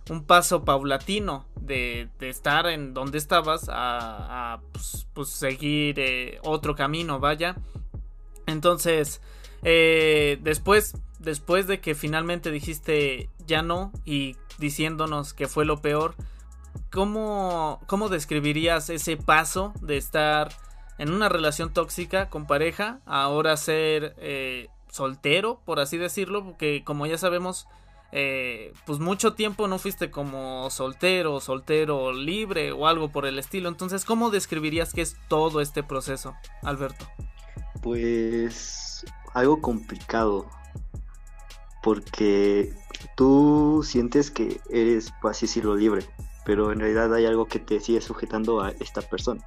[0.10, 6.76] un paso paulatino de, de, estar en donde estabas a, pues, pues, seguir eh, otro
[6.76, 7.56] camino, vaya.
[8.48, 9.22] Entonces,
[9.70, 16.16] eh, después, después de que finalmente dijiste ya no y diciéndonos que fue lo peor,
[16.90, 20.54] ¿cómo, cómo describirías ese paso de estar
[20.98, 26.46] en una relación tóxica con pareja ahora ser eh, soltero, por así decirlo?
[26.46, 27.68] Porque como ya sabemos,
[28.14, 33.68] eh, pues mucho tiempo no fuiste como soltero, soltero libre o algo por el estilo.
[33.68, 37.06] Entonces, ¿cómo describirías que es todo este proceso, Alberto?
[37.82, 38.87] Pues
[39.38, 40.48] algo complicado,
[41.84, 42.74] porque
[43.16, 46.06] tú sientes que eres, por así decirlo, libre,
[46.46, 49.44] pero en realidad hay algo que te sigue sujetando a esta persona.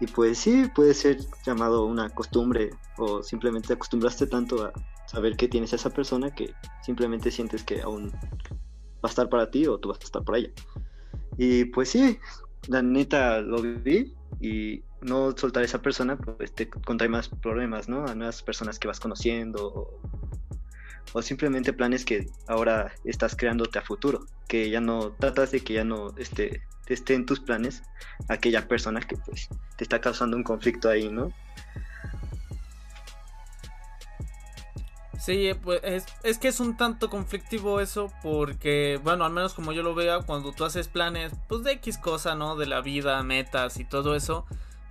[0.00, 4.72] Y pues sí, puede ser llamado una costumbre o simplemente acostumbraste tanto a
[5.06, 9.50] saber que tienes a esa persona que simplemente sientes que aún va a estar para
[9.50, 10.50] ti o tú vas a estar para ella.
[11.36, 12.18] Y pues sí,
[12.68, 17.88] la neta lo vi y no soltar a esa persona pues te contrae más problemas,
[17.88, 18.06] ¿no?
[18.06, 20.00] A nuevas personas que vas conociendo
[21.12, 25.74] o simplemente planes que ahora estás creándote a futuro, que ya no tratas de que
[25.74, 27.82] ya no esté, esté en tus planes
[28.28, 31.32] aquella persona que pues te está causando un conflicto ahí, ¿no?
[35.20, 39.72] Sí, pues es, es, que es un tanto conflictivo eso porque, bueno, al menos como
[39.72, 42.56] yo lo veo, cuando tú haces planes, pues de X cosa, ¿no?
[42.56, 44.44] De la vida, metas y todo eso,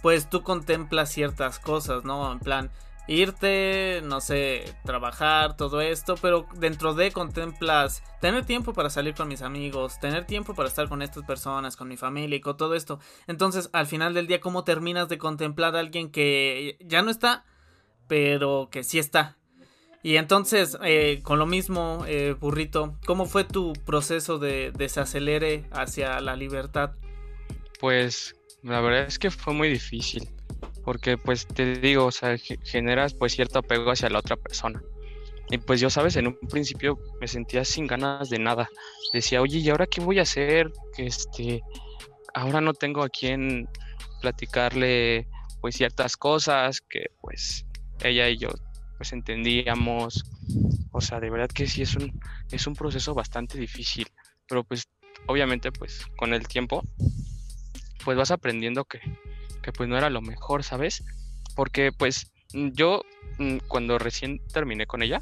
[0.04, 2.30] pues tú contemplas ciertas cosas, ¿no?
[2.30, 2.70] En plan,
[3.08, 9.30] irte, no sé, trabajar, todo esto, pero dentro de contemplas tener tiempo para salir con
[9.30, 12.76] mis amigos, tener tiempo para estar con estas personas, con mi familia y con todo
[12.76, 13.00] esto.
[13.28, 17.46] Entonces, al final del día, ¿cómo terminas de contemplar a alguien que ya no está,
[18.10, 19.38] pero que sí está?
[20.02, 26.20] Y entonces, eh, con lo mismo, eh, burrito, ¿cómo fue tu proceso de desacelere hacia
[26.20, 26.92] la libertad?
[27.80, 30.28] Pues la verdad es que fue muy difícil
[30.84, 34.82] porque pues te digo, o sea, generas pues cierto apego hacia la otra persona.
[35.50, 38.70] Y pues yo, sabes, en un principio me sentía sin ganas de nada.
[39.14, 40.72] Decía, oye, ¿y ahora qué voy a hacer?
[40.98, 41.62] Este,
[42.34, 43.68] ahora no tengo a quien
[44.22, 45.28] platicarle
[45.62, 47.66] pues ciertas cosas que pues
[48.02, 48.50] ella y yo
[48.98, 50.26] pues entendíamos.
[50.92, 52.20] O sea, de verdad que sí es un,
[52.52, 54.08] es un proceso bastante difícil.
[54.48, 54.88] Pero pues
[55.28, 56.84] obviamente pues con el tiempo
[58.04, 59.00] pues vas aprendiendo que,
[59.62, 61.04] que pues no era lo mejor, ¿sabes?
[61.56, 63.04] Porque pues yo
[63.40, 65.20] mm, cuando recién terminé con ella,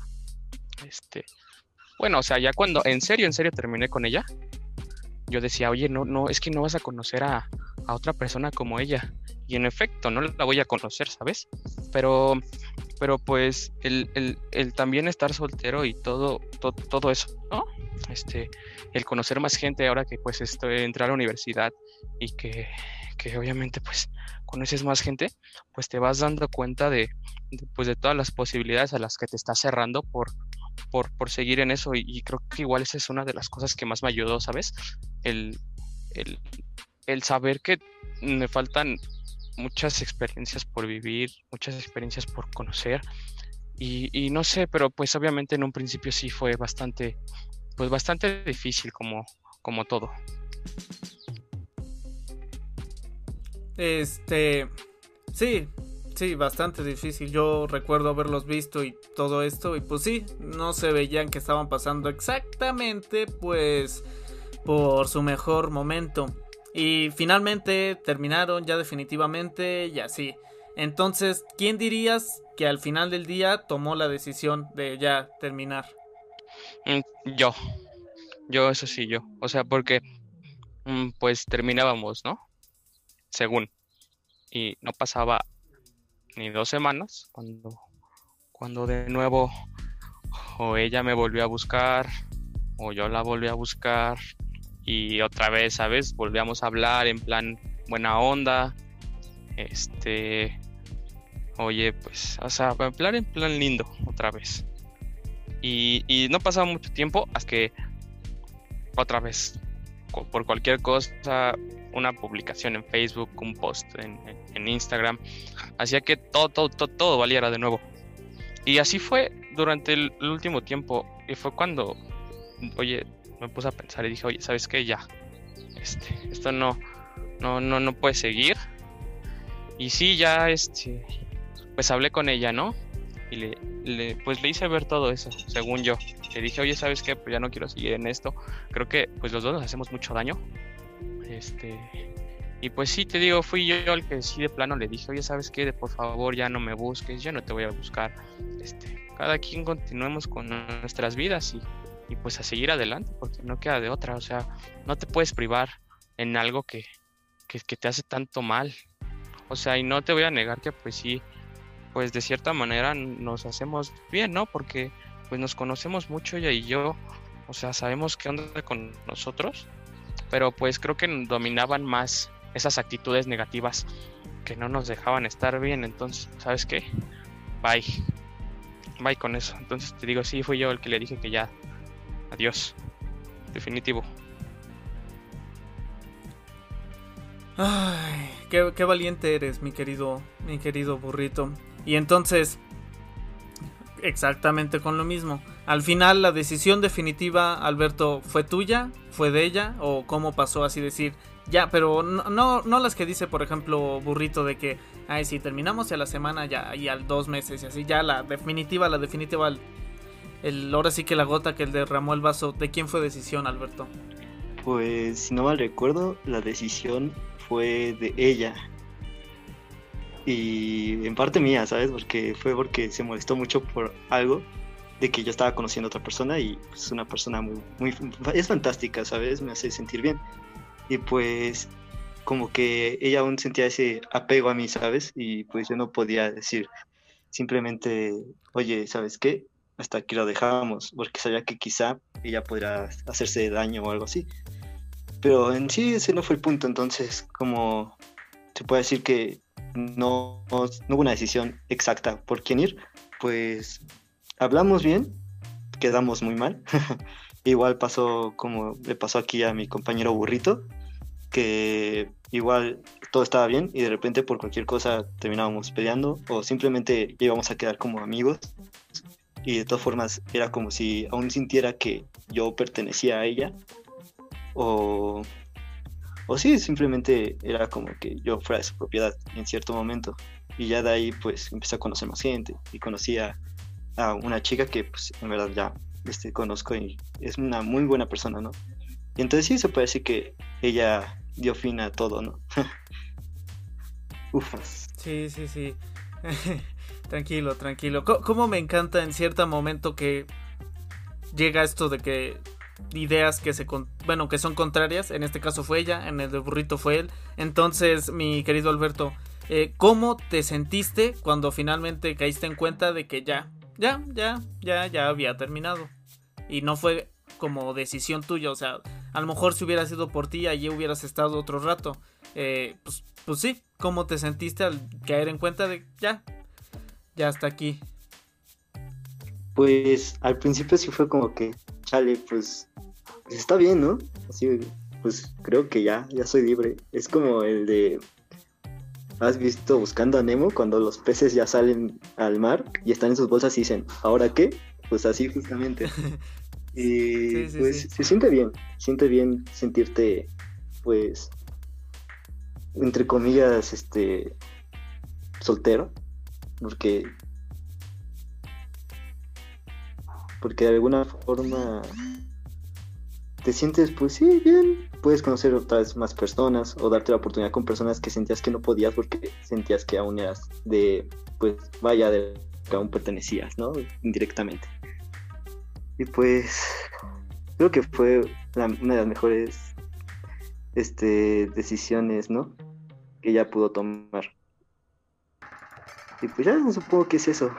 [0.88, 1.26] este,
[2.00, 4.26] bueno, o sea, ya cuando en serio, en serio terminé con ella,
[5.28, 7.48] yo decía, oye, no, no, es que no vas a conocer a,
[7.88, 9.14] a otra persona como ella.
[9.48, 11.48] Y en efecto, no la voy a conocer, ¿sabes?
[11.92, 12.40] Pero,
[13.00, 17.66] pero pues el, el, el también estar soltero y todo, todo, todo, eso, ¿no?
[18.10, 18.50] Este,
[18.94, 21.72] el conocer más gente ahora que pues estoy entrar a la universidad
[22.20, 22.68] y que,
[23.18, 24.10] que obviamente pues
[24.52, 25.30] conoces más gente,
[25.74, 27.10] pues te vas dando cuenta de,
[27.74, 30.30] pues, de todas las posibilidades a las que te estás cerrando por,
[30.92, 31.92] por, por seguir en eso.
[31.94, 34.74] Y, creo que igual esa es una de las cosas que más me ayudó, ¿sabes?
[35.24, 35.58] El,
[36.16, 36.40] el,
[37.14, 37.80] el saber que
[38.22, 38.98] me faltan
[39.58, 43.02] muchas experiencias por vivir, muchas experiencias por conocer.
[43.84, 47.18] Y, no sé, pero pues obviamente en un principio sí fue bastante,
[47.76, 49.26] pues bastante difícil como,
[49.64, 50.12] como todo.
[53.78, 54.70] Este,
[55.34, 55.68] sí,
[56.16, 57.32] sí, bastante difícil.
[57.32, 61.68] Yo recuerdo haberlos visto y todo esto y pues sí, no se veían que estaban
[61.68, 64.04] pasando exactamente pues
[64.64, 66.28] por su mejor momento.
[66.74, 70.36] Y finalmente terminaron ya definitivamente y así.
[70.76, 75.86] Entonces, ¿quién dirías que al final del día tomó la decisión de ya terminar?
[76.86, 77.02] Mm,
[77.36, 77.54] yo.
[78.48, 79.20] Yo, eso sí, yo.
[79.42, 80.02] O sea, porque
[80.86, 82.40] mm, pues terminábamos, ¿no?
[83.32, 83.70] según.
[84.52, 85.42] Y no pasaba
[86.36, 87.80] ni dos semanas cuando,
[88.52, 89.50] cuando de nuevo
[90.60, 92.08] o ella me volvió a buscar
[92.78, 94.18] o yo la volví a buscar
[94.86, 96.16] y otra vez, ¿sabes?
[96.16, 98.76] Volvíamos a hablar en plan buena onda.
[99.58, 100.60] Este,
[101.58, 104.66] oye, pues, o sea, hablar en plan lindo otra vez.
[105.62, 107.74] Y, y no pasaba mucho tiempo hasta que
[108.96, 109.60] otra vez,
[110.32, 111.56] por cualquier cosa,
[111.94, 115.18] una publicación en Facebook, un post en, Instagram,
[115.78, 117.80] hacía que todo, todo, todo, valiera de nuevo.
[118.66, 121.06] Y así fue durante el, último tiempo.
[121.28, 121.96] Y fue cuando,
[122.78, 123.06] oye,
[123.42, 124.86] me puse a pensar y dije, oye, ¿sabes qué?
[124.86, 125.00] Ya,
[125.82, 126.78] este, esto no,
[127.40, 128.56] no, no, no puede seguir.
[129.78, 131.04] Y sí, ya, este,
[131.76, 132.76] pues hablé con ella, ¿no?
[133.32, 133.38] Y
[133.86, 135.98] le, pues le hice ver todo eso, según yo.
[136.36, 137.16] Le dije, oye, ¿sabes qué?
[137.16, 138.36] Pues ya no quiero seguir en esto.
[138.72, 140.38] Creo que pues los dos nos hacemos mucho daño.
[141.28, 141.80] Este,
[142.60, 145.24] y pues sí, te digo, fui yo el que sí de plano le dije, oye,
[145.24, 145.74] ¿sabes qué?
[145.74, 148.14] Por favor, ya no me busques, yo no te voy a buscar.
[148.62, 150.50] Este, cada quien continuemos con
[150.82, 151.62] nuestras vidas y,
[152.12, 154.16] y pues a seguir adelante, porque no queda de otra.
[154.16, 154.48] O sea,
[154.86, 155.70] no te puedes privar
[156.18, 156.86] en algo que,
[157.48, 158.74] que, que te hace tanto mal.
[159.50, 161.22] O sea, y no te voy a negar que pues sí,
[161.94, 164.46] pues de cierta manera nos hacemos bien, ¿no?
[164.46, 164.92] Porque
[165.30, 166.96] pues nos conocemos mucho ella y yo,
[167.48, 169.68] o sea, sabemos qué onda con nosotros
[170.32, 173.86] pero pues creo que dominaban más esas actitudes negativas
[174.46, 175.84] que no nos dejaban estar bien.
[175.84, 176.84] Entonces, ¿sabes qué?
[177.62, 177.84] Bye.
[179.02, 179.56] Bye con eso.
[179.58, 181.50] Entonces te digo, sí, fui yo el que le dije que ya.
[182.32, 182.74] Adiós.
[183.54, 184.04] Definitivo.
[187.58, 191.52] Ay, qué, valiente eres, mi querido, mi querido burrito.
[191.86, 192.58] Y entonces,
[194.02, 195.42] exactamente con lo mismo.
[195.66, 198.90] Al final, la decisión definitiva, Alberto, ¿fue tuya?
[199.12, 199.76] ¿Fue de ella?
[199.80, 201.14] ¿O cómo pasó así decir?
[201.50, 204.78] Ya, pero no, no, las que dice, por ejemplo, Burrito, de que,
[205.08, 208.24] ay, si terminamos ya la semana, ya, y al dos meses, y así, ya la
[208.24, 209.52] definitiva, la definitiva,
[210.44, 213.88] el, ahora sí que la gota que derramó el vaso, ¿de quién fue decisión, Alberto?
[214.64, 217.14] Pues, si no mal recuerdo, la decisión
[217.48, 218.54] fue de ella
[220.26, 221.90] y en parte mía, ¿sabes?
[221.90, 224.42] Porque fue porque se molestó mucho por algo
[225.00, 227.96] de que yo estaba conociendo a otra persona y es una persona muy, muy,
[228.34, 229.42] es fantástica, ¿sabes?
[229.42, 230.20] Me hace sentir bien.
[230.90, 231.68] Y pues
[232.24, 235.12] como que ella aún sentía ese apego a mí, ¿sabes?
[235.16, 236.68] Y pues yo no podía decir
[237.32, 238.14] simplemente,
[238.54, 239.48] oye, ¿sabes qué?
[239.82, 244.28] Hasta aquí lo dejamos, porque sabía que quizá ella podría hacerse daño o algo así.
[245.22, 247.98] Pero en sí ese no fue el punto, entonces como
[248.54, 249.42] se puede decir que
[249.74, 252.78] no, no, no hubo una decisión exacta por quién ir,
[253.20, 253.82] pues
[254.38, 255.16] hablamos bien,
[255.80, 256.62] quedamos muy mal.
[257.44, 260.62] igual pasó como le pasó aquí a mi compañero burrito,
[261.32, 267.16] que igual todo estaba bien y de repente por cualquier cosa terminábamos peleando o simplemente
[267.18, 268.38] íbamos a quedar como amigos
[269.44, 273.54] y de todas formas era como si aún sintiera que yo pertenecía a ella
[274.54, 275.22] o,
[276.28, 280.16] o sí, simplemente era como que yo fuera de su propiedad en cierto momento
[280.58, 283.40] y ya de ahí pues empecé a conocer más gente y conocí a,
[283.98, 285.74] a una chica que pues en verdad ya
[286.06, 288.52] este, conozco y es una muy buena persona, ¿no?
[289.16, 292.40] Y entonces sí se puede decir que ella dio fin a todo, ¿no?
[294.32, 294.88] Ufas.
[294.98, 295.76] Sí, sí, sí.
[297.12, 298.04] tranquilo, tranquilo.
[298.08, 300.26] C ¿Cómo me encanta en cierto momento que
[301.36, 302.38] llega esto de que
[302.94, 303.68] ideas que se
[304.08, 307.12] bueno que son contrarias en este caso fue ella en el de burrito fue él
[307.38, 309.14] entonces mi querido Alberto
[309.50, 313.52] eh, cómo te sentiste cuando finalmente caíste en cuenta de que ya
[313.82, 315.90] ya, ya, ya, ya había terminado.
[316.48, 318.80] Y no fue como decisión tuya, o sea,
[319.12, 321.98] a lo mejor si hubiera sido por ti, allí hubieras estado otro rato.
[322.36, 326.24] Eh, pues, pues sí, ¿cómo te sentiste al caer en cuenta de ya,
[327.16, 327.80] ya hasta aquí?
[329.56, 331.52] Pues al principio sí fue como que,
[331.86, 332.68] chale, pues,
[333.24, 333.98] pues está bien, ¿no?
[334.30, 334.60] Así,
[335.02, 336.78] pues creo que ya, ya soy libre.
[336.92, 338.00] Es como el de
[339.22, 343.16] ¿Has visto buscando a Nemo cuando los peces ya salen al mar y están en
[343.16, 344.50] sus bolsas y dicen, ¿ahora qué?
[344.90, 345.86] Pues así justamente.
[346.76, 350.28] y pues se siente bien, siente bien sentirte,
[350.82, 351.30] pues,
[352.74, 354.36] entre comillas, este,
[355.40, 355.94] soltero,
[356.62, 357.04] porque,
[360.42, 361.82] porque de alguna forma
[363.44, 367.66] te sientes, pues sí, bien, puedes conocer otras más personas o darte la oportunidad con
[367.66, 371.10] personas que sentías que no podías porque sentías que aún eras de,
[371.40, 372.34] pues vaya, de
[372.70, 373.74] que aún pertenecías, ¿no?
[374.04, 374.68] Indirectamente.
[375.98, 376.64] Y pues
[377.58, 378.22] creo que fue
[378.56, 379.76] una de las mejores
[380.76, 382.56] este, decisiones, ¿no?
[383.22, 384.26] Que ella pudo tomar.
[386.22, 387.52] Y pues ya supongo que es eso.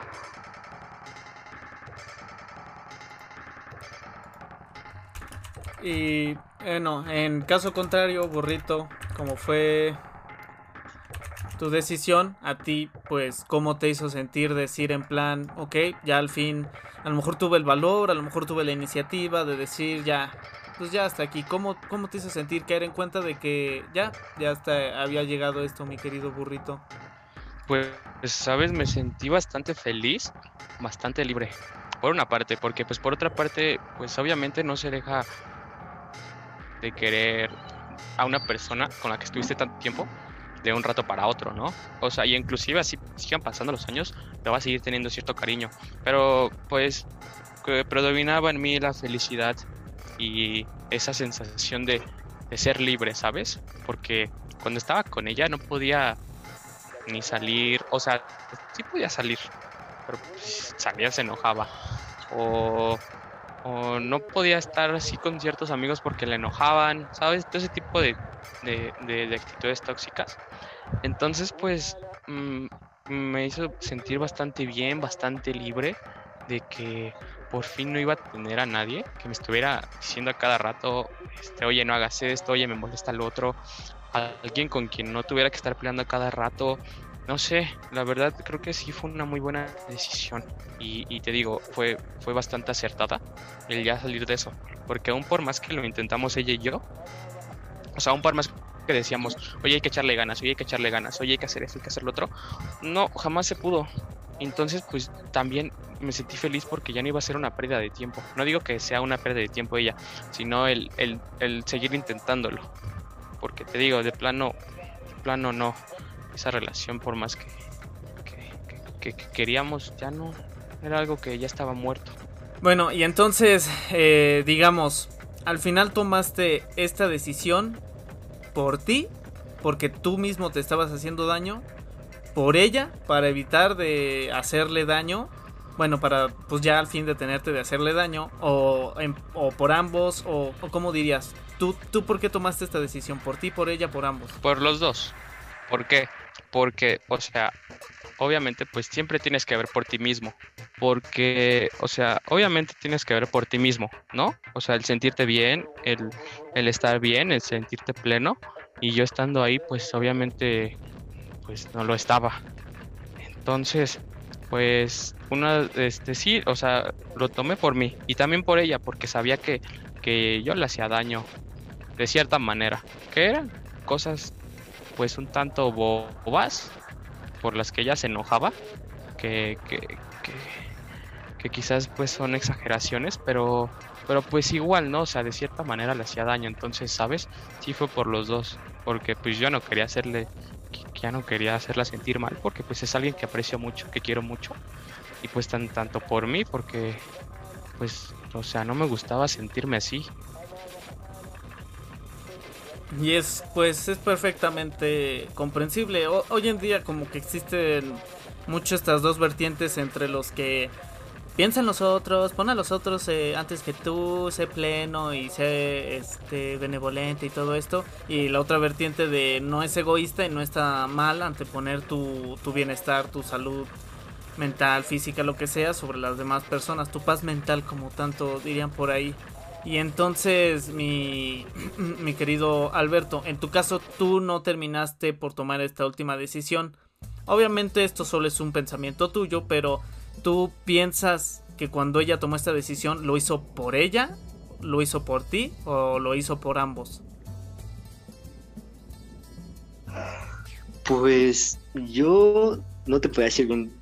[5.83, 9.97] Y bueno, en caso contrario, burrito, como fue
[11.59, 16.29] tu decisión, a ti, pues, ¿cómo te hizo sentir decir en plan, ok, ya al
[16.29, 16.69] fin,
[17.05, 20.33] a lo mejor tuve el valor, a lo mejor tuve la iniciativa de decir ya,
[20.79, 24.13] pues ya hasta aquí, ¿cómo, cómo te hizo sentir caer en cuenta de que ya,
[24.39, 26.81] ya hasta había llegado esto, mi querido burrito?
[27.73, 27.89] Pues,
[28.27, 30.31] sabes, me sentí bastante feliz,
[30.79, 31.49] bastante libre.
[32.03, 35.25] Por una parte, porque pues por otra parte, pues obviamente no se deja
[36.83, 37.49] de querer
[38.19, 40.07] a una persona con la que estuviste tanto tiempo
[40.63, 41.73] de un rato para otro, ¿no?
[42.01, 44.13] O sea, y inclusive así sigan pasando los años,
[44.43, 45.71] te va a seguir teniendo cierto cariño.
[46.05, 47.07] Pero pues
[47.89, 49.57] predominaba en mí la felicidad
[50.19, 52.03] y esa sensación de,
[52.51, 53.59] de ser libre, ¿sabes?
[53.87, 54.29] Porque
[54.61, 56.19] cuando estaba con ella no podía
[57.07, 58.25] ni salir, o sea,
[58.73, 59.39] sí podía salir,
[60.07, 61.69] pero pues, salía se enojaba.
[62.29, 62.99] O
[63.63, 67.47] o no podía estar así con ciertos amigos porque le enojaban, ¿sabes?
[67.49, 68.19] Todo ese tipo de,
[68.61, 70.41] de, actitudes tóxicas.
[71.03, 71.97] Entonces, pues,
[72.27, 72.67] mm,
[73.07, 76.01] me hizo sentir bastante bien, bastante libre
[76.47, 77.15] de que
[77.49, 81.11] por fin no iba a tener a nadie que me estuviera diciendo a cada rato,
[81.41, 83.59] este, oye, no hagas esto, oye, me molesta lo otro,
[84.13, 86.79] alguien con quien no tuviera que estar peleando a cada rato,
[87.27, 90.45] no sé, la verdad creo que sí fue una muy buena decisión.
[90.79, 93.21] Y, te digo, fue, fue bastante acertada
[93.69, 94.53] el ya salir de eso.
[94.87, 96.83] Porque aún por más que lo intentamos ella y yo,
[97.95, 98.51] o sea, aún por más
[98.87, 101.47] que decíamos, oye, hay que echarle ganas, oye, hay que echarle ganas, oye, hay que
[101.47, 102.29] hacer esto, hay que hacer lo otro,
[102.83, 103.89] no, jamás se pudo.
[104.41, 107.91] Entonces, pues también me sentí feliz porque ya no iba a ser una pérdida de
[107.91, 108.23] tiempo.
[108.35, 109.95] No digo que sea una pérdida de tiempo ella,
[110.33, 112.61] sino el, el, el seguir intentándolo.
[113.43, 114.55] Porque te digo, de plano,
[115.09, 115.75] de plano no.
[116.33, 117.45] Esa relación por más que,
[119.01, 120.31] que, queríamos, ya no,
[120.83, 122.13] era algo que ya estaba muerto.
[122.63, 125.11] Bueno, y entonces, eh, digamos,
[125.45, 127.79] al final tomaste esta decisión
[128.55, 129.09] por ti,
[129.61, 131.63] porque tú mismo te estabas haciendo daño,
[132.35, 135.29] por ella, para evitar de hacerle daño,
[135.77, 138.95] bueno, para pues ya al fin detenerte de hacerle daño o,
[139.35, 143.21] o por ambos o, o dirías, ¿Tú, ¿Tú por qué tomaste esta decisión?
[143.21, 144.33] ¿Por ti, por ella, por ambos?
[144.33, 145.15] Por los dos.
[145.71, 146.09] ¿Por qué?
[146.51, 147.53] Porque, o sea,
[148.19, 150.35] obviamente pues siempre tienes que ver por ti mismo,
[150.81, 154.35] porque, o sea, obviamente tienes que ver por ti mismo, ¿no?
[154.55, 156.11] O sea, el sentirte bien, el,
[156.57, 158.37] el estar bien, el sentirte pleno,
[158.81, 160.77] y yo estando ahí pues obviamente
[161.47, 162.35] pues no lo estaba.
[163.37, 164.01] Entonces,
[164.51, 169.07] pues una, este sí, o sea, lo tomé por mí y también por ella, porque
[169.07, 169.61] sabía que,
[170.03, 171.25] que yo le hacía daño
[171.97, 173.53] de cierta manera, que eran
[173.85, 174.35] cosas
[174.95, 176.75] pues un tanto bobas
[177.41, 178.53] por las que ella se enojaba,
[179.17, 179.81] que, que,
[180.23, 183.75] que, quizás pues son exageraciones, pero,
[184.07, 185.03] pero pues igual, ¿no?
[185.03, 187.29] O sea, de cierta manera le hacía daño, entonces, ¿sabes?
[187.59, 190.29] Sí fue por los dos, porque pues yo no quería hacerle,
[191.03, 194.23] ya no quería hacerla sentir mal, porque pues es alguien que aprecio mucho, que quiero
[194.23, 194.59] mucho,
[195.23, 197.01] y pues tan, tanto por mí, porque
[197.77, 200.07] pues, o sea, no me gustaba sentirme así,
[203.01, 206.07] y es, pues, es perfectamente comprensible.
[206.07, 207.93] hoy en día como que existen
[208.47, 210.69] mucho estas dos vertientes entre los que
[211.37, 215.97] piensan los otros, pon a los otros eh, antes que tú, sé pleno y sé
[215.97, 217.85] este, benevolente y todo esto.
[218.09, 222.53] Y la otra vertiente de no es egoísta y no está mal anteponer tu, tu
[222.53, 223.67] bienestar, tu salud
[224.37, 228.71] mental, física, lo que sea, sobre las demás personas, tu paz mental como tanto dirían
[228.71, 229.15] por ahí.
[229.65, 231.47] Y entonces, mi,
[232.01, 236.77] mi querido Alberto, en tu caso tú no terminaste por tomar esta última decisión.
[237.27, 239.81] Obviamente esto solo es un pensamiento tuyo, pero
[240.23, 244.17] tú piensas que cuando ella tomó esta decisión lo hizo por ella,
[244.61, 247.03] lo hizo por ti o lo hizo por ambos.
[250.85, 253.73] Pues yo no te puedo decir bien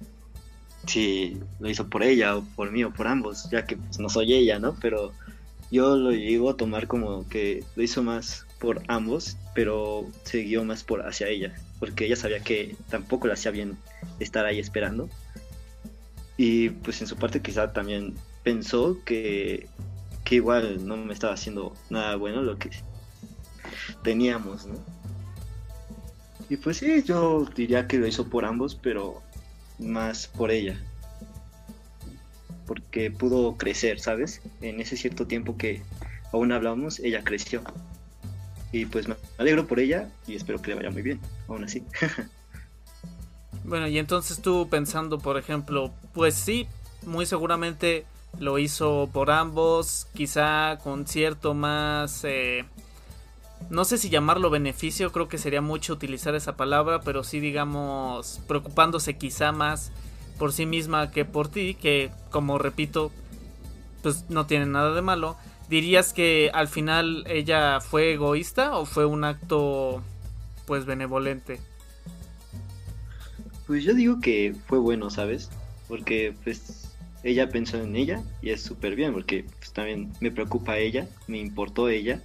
[0.87, 4.09] si lo hizo por ella o por mí o por ambos, ya que pues, no
[4.09, 4.75] soy ella, ¿no?
[4.81, 5.13] Pero
[5.71, 10.65] yo lo llego a tomar como que lo hizo más por ambos, pero se guió
[10.65, 13.79] más por hacia ella, porque ella sabía que tampoco le hacía bien
[14.19, 15.09] estar ahí esperando.
[16.37, 19.69] Y pues en su parte quizá también pensó que,
[20.25, 22.71] que igual no me estaba haciendo nada bueno lo que
[24.03, 24.75] teníamos, ¿no?
[26.49, 29.23] Y pues sí, yo diría que lo hizo por ambos, pero
[29.79, 30.81] más por ella
[32.71, 34.43] porque pudo crecer, ¿sabes?
[34.61, 35.83] En ese cierto tiempo que
[36.33, 37.63] aún hablamos, ella creció.
[38.71, 41.19] Y pues me alegro por ella y espero que le vaya muy bien,
[41.49, 41.83] aún así.
[43.65, 46.69] bueno, y entonces tú pensando, por ejemplo, pues sí,
[47.05, 48.05] muy seguramente
[48.39, 52.23] lo hizo por ambos, quizá con cierto más...
[52.23, 52.67] Eh,
[53.69, 58.41] no sé si llamarlo beneficio, creo que sería mucho utilizar esa palabra, pero sí digamos
[58.47, 59.91] preocupándose quizá más
[60.41, 63.13] por sí misma que por ti, que como repito,
[64.03, 65.37] pues no tiene nada de malo.
[65.69, 70.03] ¿Dirías que al final ella fue egoísta o fue un acto
[70.67, 71.61] pues benevolente?
[73.67, 75.51] Pues yo digo que fue bueno, ¿sabes?
[75.89, 76.89] Porque pues
[77.23, 81.37] ella pensó en ella y es súper bien porque pues, también me preocupa ella, me
[81.37, 82.23] importó ella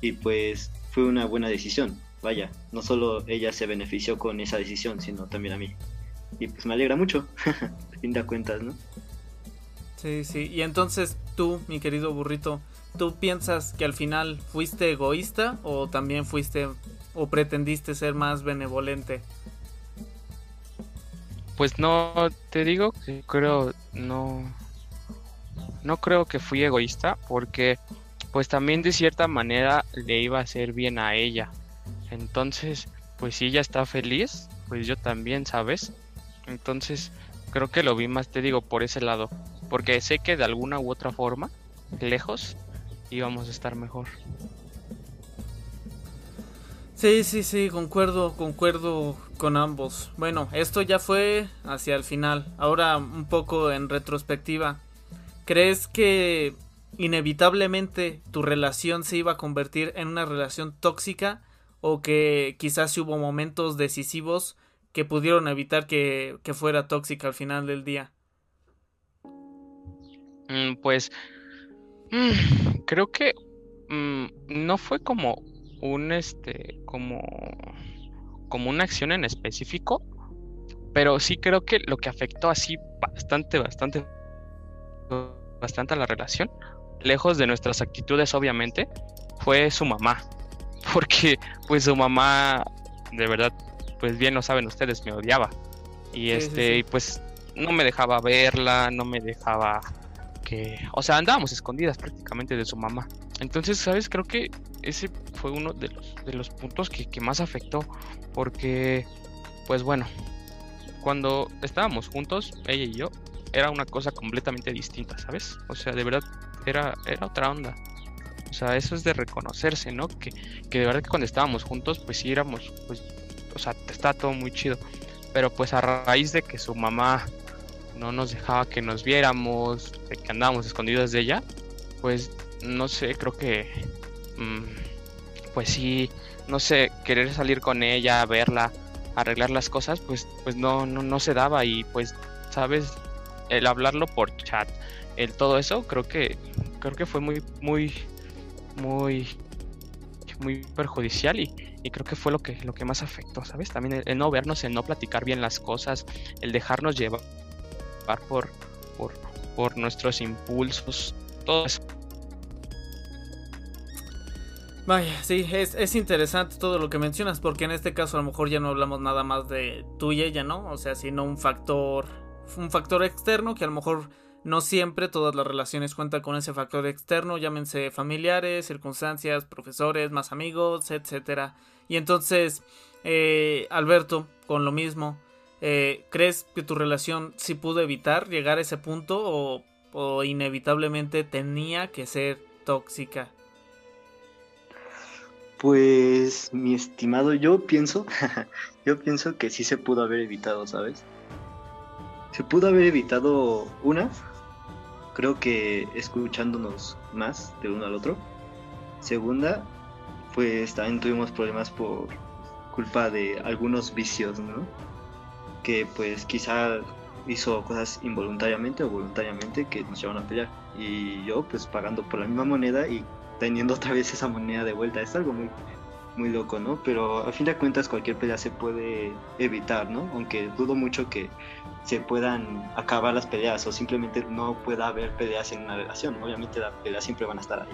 [0.00, 1.98] y pues fue una buena decisión.
[2.22, 5.74] Vaya, no solo ella se benefició con esa decisión, sino también a mí.
[6.38, 8.74] Y pues me alegra mucho, a fin de cuentas, ¿no?
[9.96, 10.48] Sí, sí.
[10.48, 12.60] Y entonces tú, mi querido burrito,
[12.98, 16.68] ¿tú piensas que al final fuiste egoísta o también fuiste
[17.14, 19.22] o pretendiste ser más benevolente?
[21.56, 24.52] Pues no, te digo que creo, no,
[25.84, 27.78] no creo que fui egoísta porque
[28.32, 31.50] pues también de cierta manera le iba a hacer bien a ella.
[32.10, 35.92] Entonces, pues si ella está feliz, pues yo también, ¿sabes?
[36.46, 37.12] Entonces,
[37.50, 39.30] creo que lo vi más, te digo, por ese lado.
[39.68, 41.50] Porque sé que de alguna u otra forma,
[42.00, 42.56] lejos,
[43.10, 44.06] íbamos a estar mejor.
[47.02, 50.12] Sí, sí, sí, concuerdo, concuerdo con ambos.
[50.16, 52.54] Bueno, esto ya fue hacia el final.
[52.58, 54.78] Ahora un poco en retrospectiva.
[55.44, 56.54] ¿Crees que
[56.98, 61.42] inevitablemente tu relación se iba a convertir en una relación tóxica?
[61.80, 64.56] ¿O que quizás hubo momentos decisivos
[64.92, 68.12] que pudieron evitar que, fuera tóxica al final del día?
[70.48, 71.10] Mm, pues
[72.10, 73.32] mm, creo que
[73.88, 75.42] mm, no fue como
[75.80, 77.20] un este como
[78.48, 80.02] como una acción en específico
[80.92, 84.06] pero sí creo que lo que afectó así bastante bastante
[85.60, 86.50] bastante a la relación
[87.00, 88.86] lejos de nuestras actitudes obviamente
[89.40, 90.22] fue su mamá
[90.92, 91.36] porque
[91.66, 92.62] pues su mamá
[93.12, 93.52] de verdad
[94.02, 95.48] pues bien lo saben ustedes, me odiaba.
[96.12, 97.22] Y este, pues
[97.54, 99.80] no me dejaba verla, no me dejaba
[100.44, 103.06] que, o sea, andábamos escondidas prácticamente de su mamá.
[103.38, 104.08] Entonces, ¿sabes?
[104.08, 104.50] Creo que
[104.82, 107.86] ese fue uno de los, de los puntos que, que más afectó,
[108.34, 109.06] porque,
[109.68, 110.04] pues bueno,
[111.00, 113.08] cuando estábamos juntos, ella y yo,
[113.52, 115.56] era una cosa completamente distinta, ¿sabes?
[115.68, 116.24] O sea, de verdad,
[116.66, 117.76] era, era otra onda.
[118.50, 120.08] O sea, eso es de reconocerse, ¿no?
[120.08, 120.32] Que,
[120.68, 123.00] que de verdad que cuando estábamos juntos, pues sí éramos, pues,
[123.54, 124.78] o sea, está todo muy chido.
[125.32, 127.26] Pero pues a raíz de que su mamá
[127.96, 131.42] no nos dejaba que nos viéramos, de que andábamos escondidos de ella,
[132.00, 132.30] pues
[132.62, 133.66] no sé, creo que,
[134.36, 136.10] mm, pues sí,
[136.48, 138.72] no sé, querer salir con ella, verla,
[139.14, 142.14] arreglar las cosas, pues, pues no, no, no se daba y pues,
[142.50, 142.92] sabes,
[143.48, 144.68] el hablarlo por chat,
[145.16, 146.36] el todo eso, creo que,
[146.80, 147.92] creo que fue muy, muy,
[148.76, 149.28] muy,
[150.42, 153.70] muy perjudicial y, y creo que fue lo que, lo que más afectó, ¿sabes?
[153.70, 156.06] También el, no vernos, el no platicar bien las cosas,
[156.40, 157.20] el dejarnos llevar
[158.28, 158.48] por,
[158.98, 159.12] por,
[159.56, 161.14] por nuestros impulsos,
[161.44, 161.82] todo eso.
[164.84, 168.26] Vaya, sí, es, es interesante todo lo que mencionas, porque en este caso a lo
[168.26, 170.68] mejor ya no hablamos nada más de tú y ella, ¿no?
[170.70, 172.06] O sea, sino un factor,
[172.56, 174.10] un factor externo que a lo mejor
[174.44, 180.32] no siempre todas las relaciones cuentan con ese factor externo, llámense familiares, circunstancias, profesores, más
[180.32, 181.54] amigos, etcétera.
[181.88, 182.62] Y entonces,
[183.04, 185.18] eh, Alberto, con lo mismo,
[185.60, 191.22] eh, ¿crees que tu relación sí pudo evitar llegar a ese punto o, o inevitablemente
[191.22, 193.30] tenía que ser tóxica?
[195.58, 198.04] Pues, mi estimado, yo pienso,
[198.84, 201.04] yo pienso que sí se pudo haber evitado, ¿sabes?
[202.32, 204.10] Se pudo haber evitado una,
[205.14, 208.16] creo que escuchándonos más de uno al otro.
[209.00, 209.64] Segunda,
[210.34, 212.08] pues también tuvimos problemas por
[212.74, 214.66] culpa de algunos vicios, ¿no?
[215.62, 216.78] Que pues quizá
[217.26, 220.48] hizo cosas involuntariamente o voluntariamente que nos llevaron a pelear.
[220.78, 223.04] Y yo pues pagando por la misma moneda y
[223.38, 225.00] teniendo otra vez esa moneda de vuelta.
[225.00, 225.50] Es algo muy,
[226.16, 226.82] muy loco, ¿no?
[226.82, 230.08] Pero a fin de cuentas cualquier pelea se puede evitar, ¿no?
[230.12, 231.30] Aunque dudo mucho que
[231.84, 236.22] se puedan acabar las peleas o simplemente no pueda haber peleas en una relación.
[236.22, 237.68] Obviamente las peleas siempre van a estar ahí.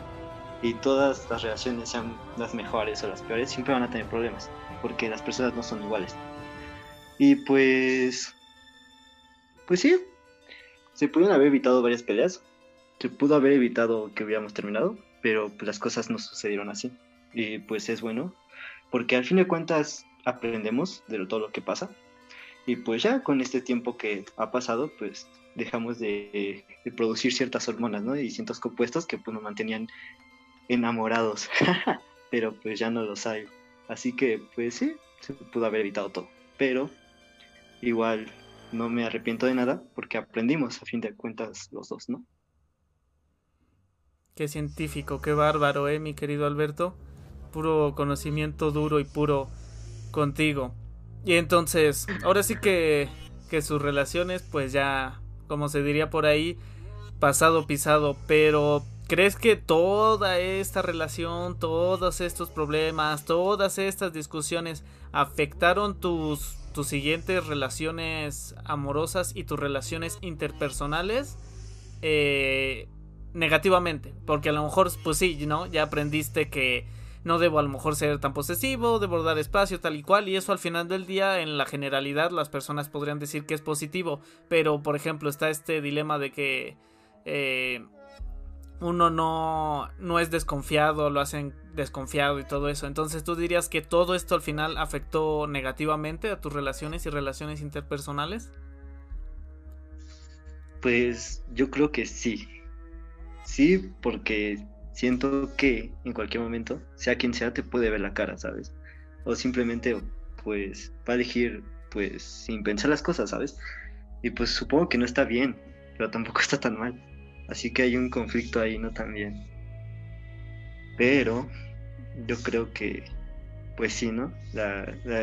[0.63, 4.51] Y todas las relaciones, sean las mejores o las peores, siempre van a tener problemas.
[4.83, 6.15] Porque las personas no son iguales.
[7.19, 8.35] Y pues...
[9.67, 10.01] Pues sí.
[10.95, 12.43] Se pudieron haber evitado varias peleas.
[12.99, 16.93] Se pudo haber evitado que hubiéramos terminado pero pues, las cosas no sucedieron así.
[17.33, 18.35] Y pues es bueno,
[18.91, 21.91] porque al fin de cuentas aprendemos de todo lo que pasa.
[22.67, 26.65] Y pues ya con este tiempo que ha pasado, pues dejamos de,
[26.97, 28.17] producir ciertas hormonas, ¿no?
[28.17, 29.89] Y ciertos compuestos que pues nos mantenían
[30.69, 31.49] enamorados.
[32.31, 33.47] pero pues ya no los hay.
[33.89, 36.29] Así que pues sí, se pudo haber evitado todo.
[36.59, 36.91] Pero
[37.81, 38.31] igual
[38.73, 42.25] no me arrepiento de nada porque aprendimos a fin de cuentas los dos, ¿no?
[44.35, 46.97] Qué científico, qué bárbaro, eh, mi querido Alberto.
[47.53, 49.49] Puro conocimiento duro y puro
[50.11, 50.75] contigo.
[51.25, 53.09] Y entonces, ahora sí que,
[53.51, 56.59] que sus relaciones, pues ya, como se diría por ahí,
[57.19, 58.17] pasado pisado.
[58.27, 66.87] Pero, ¿crees que toda esta relación, todos estos problemas, todas estas discusiones afectaron tus, tus
[66.87, 71.37] siguientes relaciones amorosas y tus relaciones interpersonales?
[72.03, 72.89] Eh,
[73.35, 75.67] negativamente, porque a lo mejor, pues sí, ¿no?
[75.67, 76.87] Ya aprendiste que
[77.29, 80.35] no debo a lo mejor ser tan posesivo, debo dar espacio tal y cual, y
[80.35, 84.21] eso al final del día, en la generalidad, las personas podrían decir que es positivo,
[84.49, 86.77] pero por ejemplo está este dilema de que
[87.25, 87.87] eh,
[88.81, 93.83] uno no, no es desconfiado, lo hacen desconfiado y todo eso, entonces tú dirías que
[93.83, 98.51] todo esto al final afectó negativamente a tus relaciones y relaciones interpersonales?
[100.81, 102.59] Pues yo creo que sí,
[103.49, 104.59] Sí, porque
[104.99, 108.75] siento que en cualquier momento, sea quien sea, te puede ver la cara, ¿sabes?
[109.25, 109.97] O simplemente,
[110.43, 111.63] pues, va a elegir,
[111.93, 113.57] pues, sin pensar las cosas, ¿sabes?
[114.25, 115.55] Y pues supongo que no está bien,
[115.97, 117.01] pero tampoco está tan mal.
[117.49, 118.91] Así que hay un conflicto ahí, ¿no?
[118.91, 119.47] También.
[120.97, 121.49] Pero
[122.27, 123.05] yo creo que,
[123.77, 124.33] pues sí, ¿no?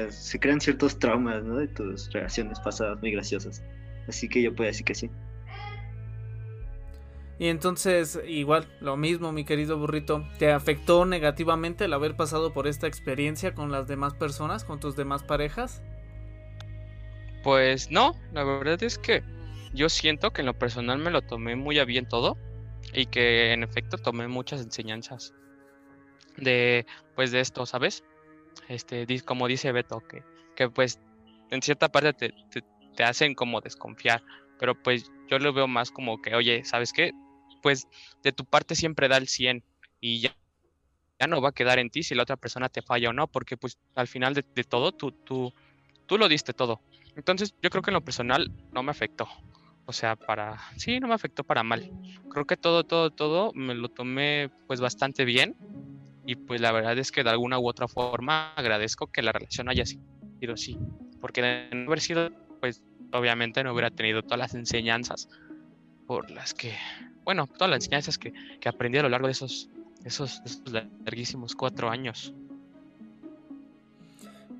[0.09, 1.57] se crean ciertos traumas, ¿no?
[1.57, 3.61] De tus relaciones pasadas muy graciosas.
[4.07, 5.11] Así que yo puedo decir que sí.
[7.37, 12.65] Y entonces, igual, lo mismo, mi querido burrito, ¿te afectó negativamente el haber pasado por
[12.65, 15.83] esta experiencia con las demás personas, con tus demás parejas?
[17.43, 19.21] Pues no, la verdad es que
[19.73, 22.37] yo siento que en lo personal me lo tomé muy a bien todo
[22.93, 25.33] y que en efecto tomé muchas enseñanzas
[26.37, 26.85] de
[27.15, 28.03] pues de esto, ¿sabes?
[28.69, 30.23] Este, como dice Beto, que,
[30.55, 30.99] que pues
[31.51, 32.63] en cierta parte te,
[32.95, 34.23] te hacen como desconfiar,
[34.57, 37.11] pero pues yo lo veo más como que, oye, ¿sabes qué?
[37.65, 37.87] Pues
[38.21, 39.63] de tu parte siempre da el 100
[39.99, 40.37] y ya,
[41.19, 43.25] ya no va a quedar en ti si la otra persona te falla o no,
[43.25, 45.51] porque pues al final de, todo tú, tú,
[46.05, 46.79] tú lo diste todo.
[47.15, 49.27] Entonces yo creo que en lo personal no me afectó.
[49.87, 50.59] O sea, para...
[50.77, 51.91] Sí, no me afectó para mal.
[52.29, 55.55] Creo que todo, todo, todo me lo tomé pues bastante bien.
[56.27, 59.69] Y pues la verdad es que de alguna u otra forma agradezco que la relación
[59.69, 60.77] haya sido así.
[61.19, 62.29] Porque de no haber sido,
[62.59, 65.27] pues obviamente no hubiera tenido todas las enseñanzas
[66.07, 66.73] por las que...
[67.23, 69.69] Bueno, todas las enseñanzas que, que aprendí a lo largo de esos,
[70.03, 70.41] esos,
[71.03, 72.33] larguísimos cuatro años.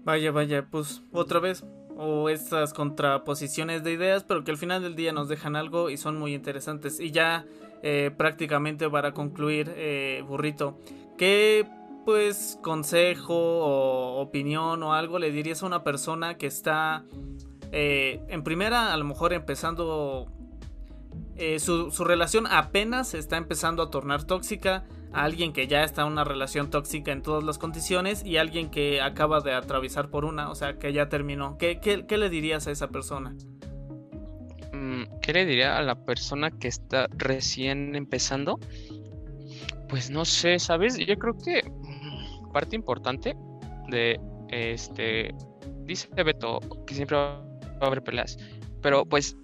[0.04, 1.64] Vaya, vaya, pues otra vez
[1.98, 5.98] o estas contraposiciones de ideas, pero que al final del día nos dejan algo y
[5.98, 7.00] son muy interesantes.
[7.00, 7.46] Y ya
[7.84, 10.80] eh, prácticamente para concluir, eh, burrito,
[11.18, 11.68] ¿qué
[12.06, 17.04] pues consejo o opinión o algo le dirías a una persona que está
[17.72, 20.32] eh, en primera, a lo mejor empezando
[21.60, 24.86] su, su relación apenas está empezando a tornar tóxica?
[25.16, 28.70] a alguien que ya está en una relación tóxica en todas las condiciones y alguien
[28.70, 31.58] que acaba de atravesar por una, o sea, que ya terminó.
[31.58, 33.34] ¿Qué, qué, le dirías a esa persona?
[34.74, 38.60] Mm, ¿Qué le diría a la persona que está recién empezando?
[39.88, 40.98] Pues no sé, ¿sabes?
[40.98, 43.38] Yo creo que mm, parte importante
[43.88, 45.34] de este
[45.86, 47.42] dice Beto que siempre va
[47.80, 48.38] a haber peleas,
[48.82, 49.38] pero pues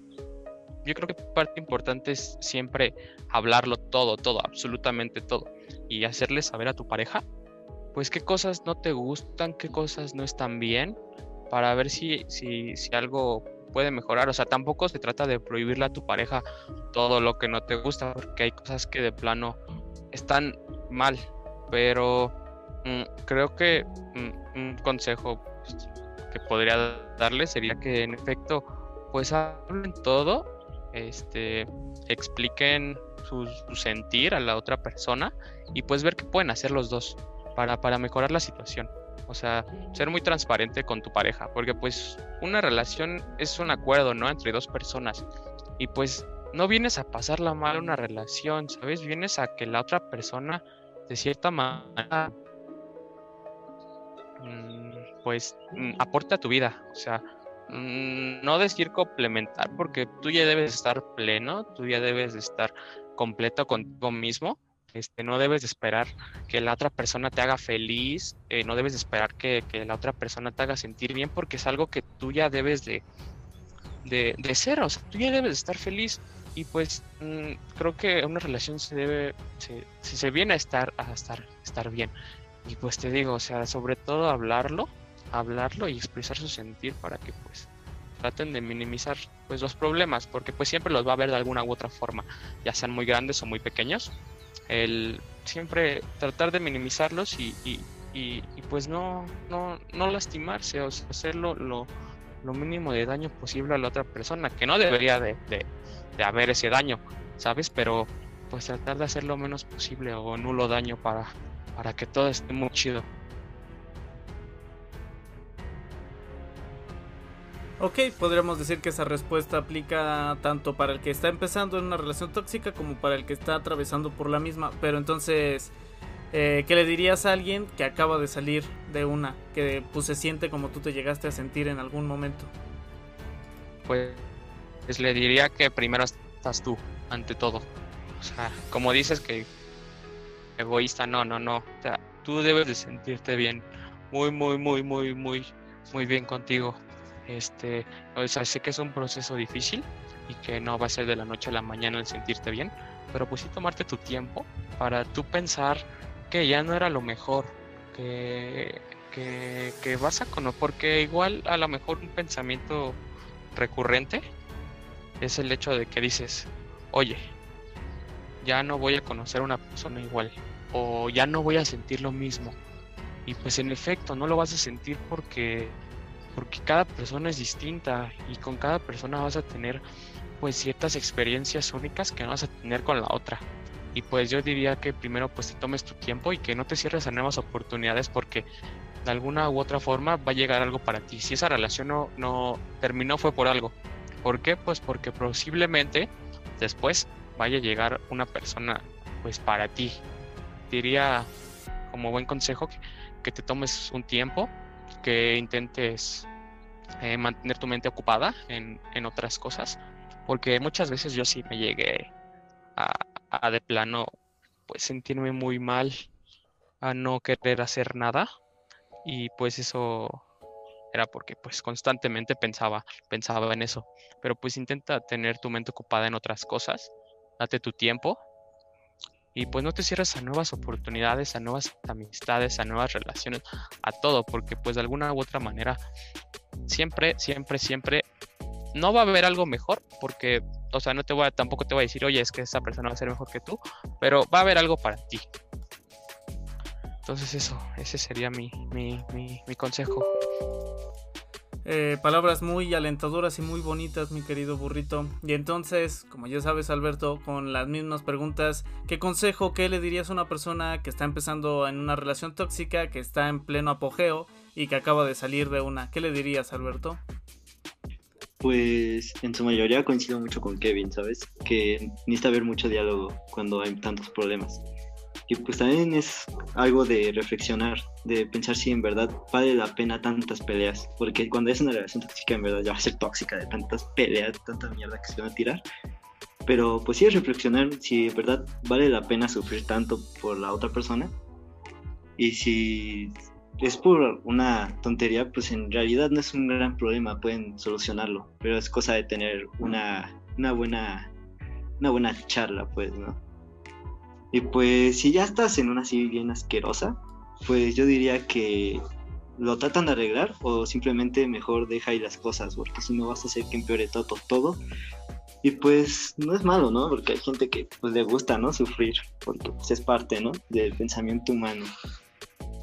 [0.85, 2.93] yo creo que parte importante es siempre
[3.29, 5.45] hablarlo todo, todo, absolutamente todo
[5.89, 7.23] y hacerle saber a tu pareja,
[7.93, 10.97] pues qué cosas no te gustan, qué cosas no están bien,
[11.51, 13.43] para ver si, si, si algo
[13.73, 14.29] puede mejorar.
[14.29, 16.41] O sea, tampoco se trata de prohibirle a tu pareja
[16.93, 19.57] todo lo que no te gusta, porque hay cosas que de plano
[20.11, 20.57] están
[20.89, 21.17] mal.
[21.69, 22.31] Pero
[22.85, 23.83] mm, creo que
[24.15, 25.89] mm, un consejo pues,
[26.31, 28.63] que podría darle sería que en efecto,
[29.11, 30.45] pues hablen todo,
[30.93, 31.67] este,
[32.07, 32.97] expliquen
[33.27, 35.33] su, sentir a la otra persona
[35.73, 37.17] y pues ver qué pueden hacer los dos
[37.55, 38.89] para, para mejorar la situación.
[39.27, 44.13] O sea, ser muy transparente con tu pareja, porque pues una relación es un acuerdo,
[44.13, 44.29] ¿no?
[44.29, 45.25] Entre dos personas.
[45.79, 49.01] Y pues no vienes a pasarla mal una relación, ¿sabes?
[49.01, 50.63] Vienes a que la otra persona,
[51.07, 52.31] de cierta manera,
[54.41, 54.91] mm,
[55.23, 56.83] pues mm, aporte a tu vida.
[56.91, 57.23] O sea,
[57.71, 62.73] no decir complementar, porque tú ya debes estar pleno, tú ya debes estar
[63.15, 64.57] completo contigo mismo.
[64.93, 66.07] Este, no debes de esperar
[66.49, 70.11] que la otra persona te haga feliz, eh, no debes de esperar que, la otra
[70.11, 73.01] persona te haga sentir bien porque es algo que tú ya debes de,
[74.03, 76.19] de, ser, o sea, tú ya debes de estar feliz
[76.55, 81.13] y pues mm, creo que una relación se debe, se, se viene a estar, a
[81.13, 82.09] estar, estar bien
[82.67, 84.87] y pues te digo, o sea, sobre todo hablarlo,
[85.31, 87.67] hablarlo y expresar su sentir para que pues
[88.19, 89.17] traten de minimizar
[89.47, 92.23] pues los problemas, porque pues siempre los va a haber de alguna u otra forma,
[92.63, 94.11] ya sean muy grandes o muy pequeños.
[94.67, 97.55] El siempre tratar de minimizarlos y,
[98.13, 101.87] y, pues no, no, no lastimarse, o hacerlo lo,
[102.43, 105.65] lo, mínimo de daño posible a la otra persona, que no debería de, de,
[106.15, 106.99] de haber ese daño,
[107.37, 107.69] ¿sabes?
[107.69, 108.05] Pero
[108.49, 111.27] pues tratar de hacer lo menos posible o nulo daño para,
[111.75, 113.01] para que todo esté muy chido.
[117.83, 121.97] Ok, podríamos decir que esa respuesta aplica tanto para el que está empezando en una
[121.97, 124.69] relación tóxica como para el que está atravesando por la misma.
[124.79, 125.71] Pero entonces,
[126.31, 128.63] eh, ¿qué le dirías a alguien que acaba de salir
[128.93, 132.45] de una, que pues, se siente como tú te llegaste a sentir en algún momento?
[133.87, 134.11] Pues,
[134.99, 136.77] le diría que primero estás tú,
[137.09, 137.63] ante todo.
[138.19, 139.43] O sea, como dices que
[140.59, 141.57] egoísta, no, no, no.
[141.57, 143.63] O sea, tú debes de sentirte bien,
[144.11, 145.43] muy, muy, muy, muy, muy,
[145.93, 146.75] muy bien contigo
[147.37, 147.85] este,
[148.15, 149.83] o sea, sé que es un proceso difícil
[150.29, 152.71] y que no va a ser de la noche a la mañana el sentirte bien,
[153.11, 154.45] pero pues sí tomarte tu tiempo
[154.77, 155.77] para tú pensar
[156.29, 157.45] que ya no era lo mejor,
[157.95, 158.81] que,
[159.11, 162.93] que, que vas a conocer, porque igual a lo mejor un pensamiento
[163.55, 164.21] recurrente
[165.19, 166.47] es el hecho de que dices,
[166.91, 167.17] oye,
[168.45, 170.31] ya no voy a conocer a una persona igual,
[170.73, 172.53] o ya no voy a sentir lo mismo.
[173.25, 175.67] Y pues en efecto, no lo vas a sentir porque
[176.35, 179.81] porque cada persona es distinta y con cada persona vas a tener
[180.39, 183.39] pues ciertas experiencias únicas que no vas a tener con la otra.
[183.93, 186.75] Y pues yo diría que primero pues te tomes tu tiempo y que no te
[186.75, 188.45] cierres a nuevas oportunidades porque
[189.05, 191.19] de alguna u otra forma va a llegar algo para ti.
[191.19, 193.71] Si esa relación no, no terminó fue por algo.
[194.23, 194.55] ¿Por qué?
[194.55, 196.09] Pues porque posiblemente
[196.59, 198.81] después vaya a llegar una persona
[199.23, 199.91] pues para ti.
[200.69, 201.25] Diría
[201.91, 202.77] como buen consejo que,
[203.23, 204.47] que te tomes un tiempo
[205.01, 206.27] que intentes
[207.01, 209.79] eh, mantener tu mente ocupada en, en, otras cosas,
[210.27, 212.11] porque muchas veces yo sí me llegué
[212.75, 212.93] a,
[213.29, 214.05] a, de plano
[214.67, 215.91] pues sentirme muy mal,
[216.79, 218.27] a no querer hacer nada
[219.05, 220.09] y pues eso
[220.93, 223.85] era porque pues constantemente pensaba, pensaba en eso,
[224.21, 226.91] pero pues intenta tener tu mente ocupada en otras cosas,
[227.39, 228.17] date tu tiempo
[229.33, 233.41] y pues no te cierres a nuevas oportunidades, a nuevas amistades, a nuevas relaciones,
[233.81, 235.77] a todo, porque pues de alguna u otra manera
[236.67, 238.03] siempre, siempre, siempre
[238.73, 240.41] no va a haber algo mejor, porque,
[240.71, 242.61] o sea, no te voy a, tampoco te voy a decir, oye, es que esa
[242.61, 243.59] persona va a ser mejor que tú,
[243.99, 245.19] pero va a haber algo para ti.
[246.99, 250.05] Entonces eso, ese sería mi, mi, mi, mi consejo.
[251.63, 255.07] Eh, palabras muy alentadoras y muy bonitas, mi querido burrito.
[255.25, 260.09] Y entonces, como ya sabes, Alberto, con las mismas preguntas, ¿qué consejo, qué le dirías
[260.09, 264.27] a una persona que está empezando en una relación tóxica, que está en pleno apogeo
[264.55, 265.91] y que acaba de salir de una?
[265.91, 266.97] ¿Qué le dirías, Alberto?
[268.39, 271.27] Pues en su mayoría coincido mucho con Kevin, ¿sabes?
[271.45, 274.59] Que necesita haber mucho diálogo cuando hay tantos problemas.
[275.31, 276.25] Y pues también es
[276.55, 281.51] algo de reflexionar, de pensar si en verdad vale la pena tantas peleas, porque cuando
[281.51, 284.69] es una relación tóxica en verdad ya va a ser tóxica de tantas peleas, tanta
[284.71, 285.63] mierda que se van a tirar.
[286.45, 290.51] Pero pues sí es reflexionar si en verdad vale la pena sufrir tanto por la
[290.51, 291.09] otra persona.
[292.17, 293.13] Y si
[293.59, 298.57] es por una tontería, pues en realidad no es un gran problema, pueden solucionarlo, pero
[298.57, 301.09] es cosa de tener una, una buena
[301.79, 303.30] una buena charla, pues, ¿no?
[304.31, 306.95] Y pues si ya estás en una así bien asquerosa,
[307.47, 308.81] pues yo diría que
[309.37, 313.23] lo tratan de arreglar o simplemente mejor deja ahí las cosas, porque si no vas
[313.23, 314.55] a hacer que empeore todo, todo.
[315.43, 316.87] Y pues no es malo, ¿no?
[316.87, 318.53] Porque hay gente que pues le gusta, ¿no?
[318.53, 318.93] Sufrir,
[319.25, 320.31] porque pues, es parte, ¿no?
[320.49, 321.65] Del pensamiento humano.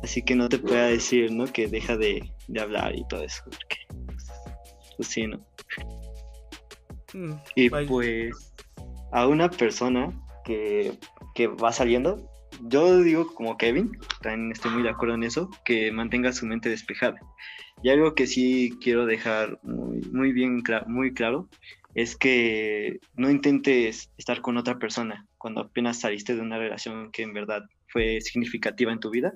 [0.04, 1.46] Así que no te pueda decir, ¿no?
[1.46, 3.78] Que deja de, de hablar y todo eso, porque
[4.96, 5.44] pues sí, ¿no?
[7.14, 8.52] Mm, y pues
[9.12, 10.12] a una persona
[10.48, 10.98] que
[11.34, 12.28] que va saliendo,
[12.62, 13.92] yo digo como Kevin,
[14.22, 17.20] también estoy muy de acuerdo en eso, que mantenga su mente despejada.
[17.82, 21.48] Y algo que sí quiero dejar muy, muy bien, muy claro,
[21.94, 27.22] es que no intentes estar con otra persona cuando apenas saliste de una relación que
[27.22, 29.32] en verdad fue significativa en tu vida,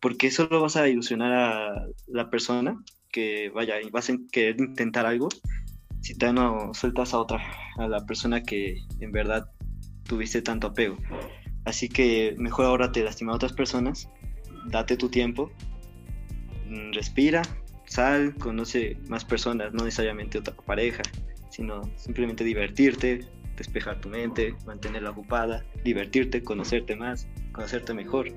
[0.00, 2.76] porque solo vas a ilusionar a la persona
[3.12, 5.28] que vaya y vas a querer intentar algo
[6.00, 7.40] si te no sueltas a otra,
[7.78, 9.48] a la persona que en verdad
[10.06, 10.96] tuviste tanto apego.
[11.64, 14.08] Así que mejor ahora te lastima a otras personas,
[14.66, 15.50] date tu tiempo,
[16.68, 17.42] mm, respira,
[17.86, 21.02] sal, conoce más personas, no necesariamente otra pareja,
[21.50, 23.26] sino simplemente divertirte,
[23.56, 28.28] despejar tu mente, mantenerla ocupada, divertirte, conocerte más, conocerte mejor.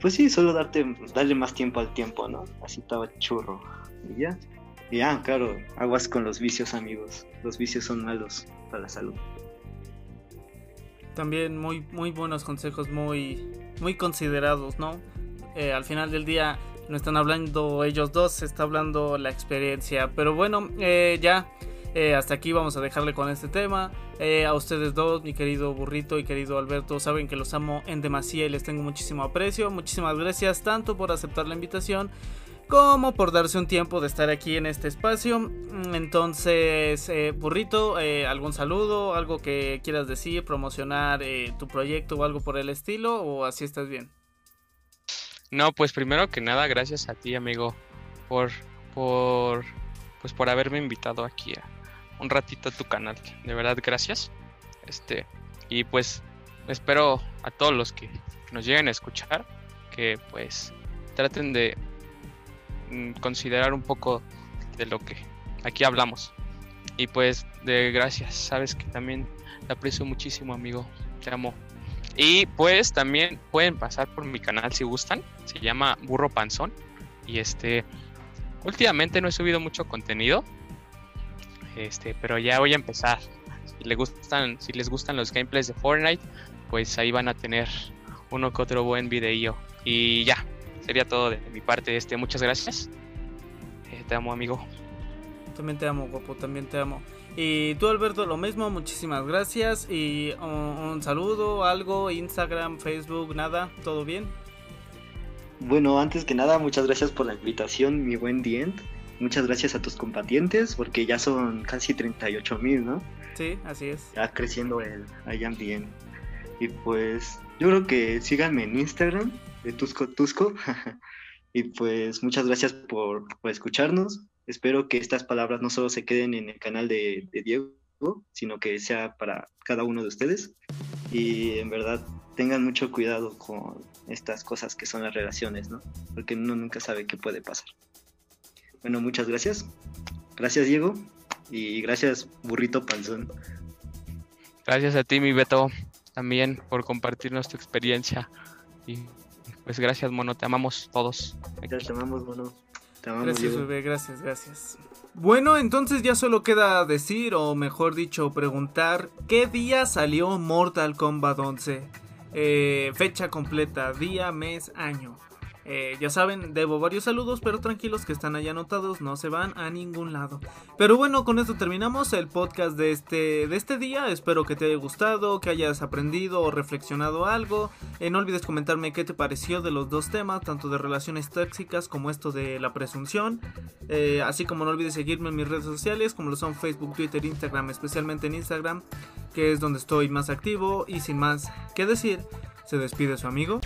[0.00, 2.44] Pues sí, solo darte, darle más tiempo al tiempo, ¿no?
[2.62, 3.60] Así estaba churro.
[4.10, 4.38] Y ya.
[4.90, 7.26] Y ya, claro, aguas con los vicios, amigos.
[7.42, 9.14] Los vicios son malos para la salud.
[11.14, 13.46] También muy, muy buenos consejos, muy,
[13.80, 15.00] muy considerados, ¿no?
[15.54, 16.58] Eh, al final del día
[16.88, 20.10] no están hablando ellos dos, se está hablando la experiencia.
[20.14, 21.48] Pero bueno, eh, ya
[21.94, 23.92] eh, hasta aquí vamos a dejarle con este tema.
[24.46, 28.46] a ustedes dos, mi querido burrito y querido Alberto, saben que los amo en demasía
[28.46, 29.70] y les tengo muchísimo aprecio.
[29.70, 32.10] Muchísimas gracias tanto por aceptar la invitación
[32.68, 35.50] como por darse un tiempo de estar aquí en este espacio.
[35.92, 39.14] Entonces, eh, burrito, eh, ¿algún saludo?
[39.14, 40.44] ¿Algo que quieras decir?
[40.44, 43.22] ¿Promocionar eh, tu proyecto o algo por el estilo?
[43.22, 44.10] ¿O así estás bien?
[45.50, 47.74] No, pues primero que nada, gracias a ti, amigo,
[48.28, 48.50] por,
[48.94, 49.64] por,
[50.20, 51.62] pues por haberme invitado aquí a
[52.20, 53.16] un ratito a tu canal.
[53.44, 54.30] De verdad, gracias.
[54.86, 55.26] Este,
[55.68, 56.22] y pues
[56.68, 58.10] espero a todos los que
[58.52, 59.46] nos lleguen a escuchar
[59.94, 60.72] que pues
[61.14, 61.76] traten de
[63.20, 64.22] considerar un poco
[64.76, 65.16] de lo que
[65.64, 66.32] aquí hablamos.
[66.96, 69.26] Y pues de gracias, sabes que también
[69.66, 70.86] te aprecio muchísimo, amigo.
[71.22, 71.54] Te amo.
[72.16, 75.22] Y pues también pueden pasar por mi canal si gustan.
[75.46, 76.72] Se llama Burro Panzón.
[77.26, 77.84] Y este
[78.64, 80.44] últimamente no he subido mucho contenido.
[81.76, 83.18] Este, pero ya voy a empezar.
[83.64, 86.22] Si les gustan, si les gustan los gameplays de Fortnite,
[86.70, 87.68] pues ahí van a tener
[88.30, 89.56] uno que otro buen video.
[89.84, 90.44] Y ya,
[90.84, 91.96] sería todo de mi parte.
[91.96, 92.90] Este, muchas gracias.
[93.90, 94.64] Eh, te amo, amigo.
[95.56, 97.00] También te amo, guapo, también te amo.
[97.36, 99.88] Y tú, Alberto, lo mismo, muchísimas gracias.
[99.90, 104.26] Y un, saludo, algo, Instagram, Facebook, nada, ¿todo bien?
[105.60, 108.80] Bueno, antes que nada, muchas gracias por la invitación, mi buen Dient.
[109.20, 113.02] Muchas gracias a tus compatientes, porque ya son casi 38 mil, ¿no?
[113.34, 114.12] Sí, así es.
[114.14, 115.86] Ya creciendo el I bien.
[116.60, 119.32] Y pues, yo creo que síganme en Instagram,
[119.64, 120.54] de Tusco Tusco.
[121.52, 124.26] y pues muchas gracias por, escucharnos.
[124.46, 127.72] Espero que estas palabras no solo se queden en el canal de, de Diego,
[128.32, 130.54] sino que sea para cada uno de ustedes.
[131.10, 135.80] Y en verdad tengan mucho cuidado con estas cosas que son las relaciones, ¿no?
[136.14, 137.68] Porque uno nunca sabe qué puede pasar.
[138.82, 139.66] Bueno, muchas gracias.
[140.36, 140.94] Gracias, Diego.
[141.50, 143.30] Y gracias, burrito panzón.
[144.66, 145.70] Gracias a ti, mi Beto,
[146.12, 148.28] también por compartirnos tu experiencia.
[148.86, 148.98] Y
[149.64, 151.36] pues gracias, mono, te amamos todos.
[151.68, 152.52] Ya te amamos, mono.
[153.00, 154.78] Te amamos, Gracias, bebé, gracias, gracias.
[155.14, 161.38] Bueno, entonces ya solo queda decir, o mejor dicho, preguntar, ¿qué día salió Mortal Kombat
[161.38, 161.88] 11?
[162.32, 165.16] Eh, fecha completa, día, mes, año.
[165.66, 169.56] Eh, ya saben, debo varios saludos, pero tranquilos que están ahí anotados, no se van
[169.56, 170.40] a ningún lado.
[170.76, 174.08] Pero bueno, con esto terminamos el podcast de este, de este día.
[174.08, 177.70] Espero que te haya gustado, que hayas aprendido o reflexionado algo.
[178.00, 181.88] Eh, no olvides comentarme qué te pareció de los dos temas, tanto de relaciones tóxicas
[181.88, 183.40] como esto de la presunción.
[183.88, 187.24] Eh, así como no olvides seguirme en mis redes sociales, como lo son Facebook, Twitter,
[187.24, 188.82] Instagram, especialmente en Instagram,
[189.32, 190.84] que es donde estoy más activo.
[190.86, 192.20] Y sin más que decir,
[192.66, 193.60] se despide su amigo.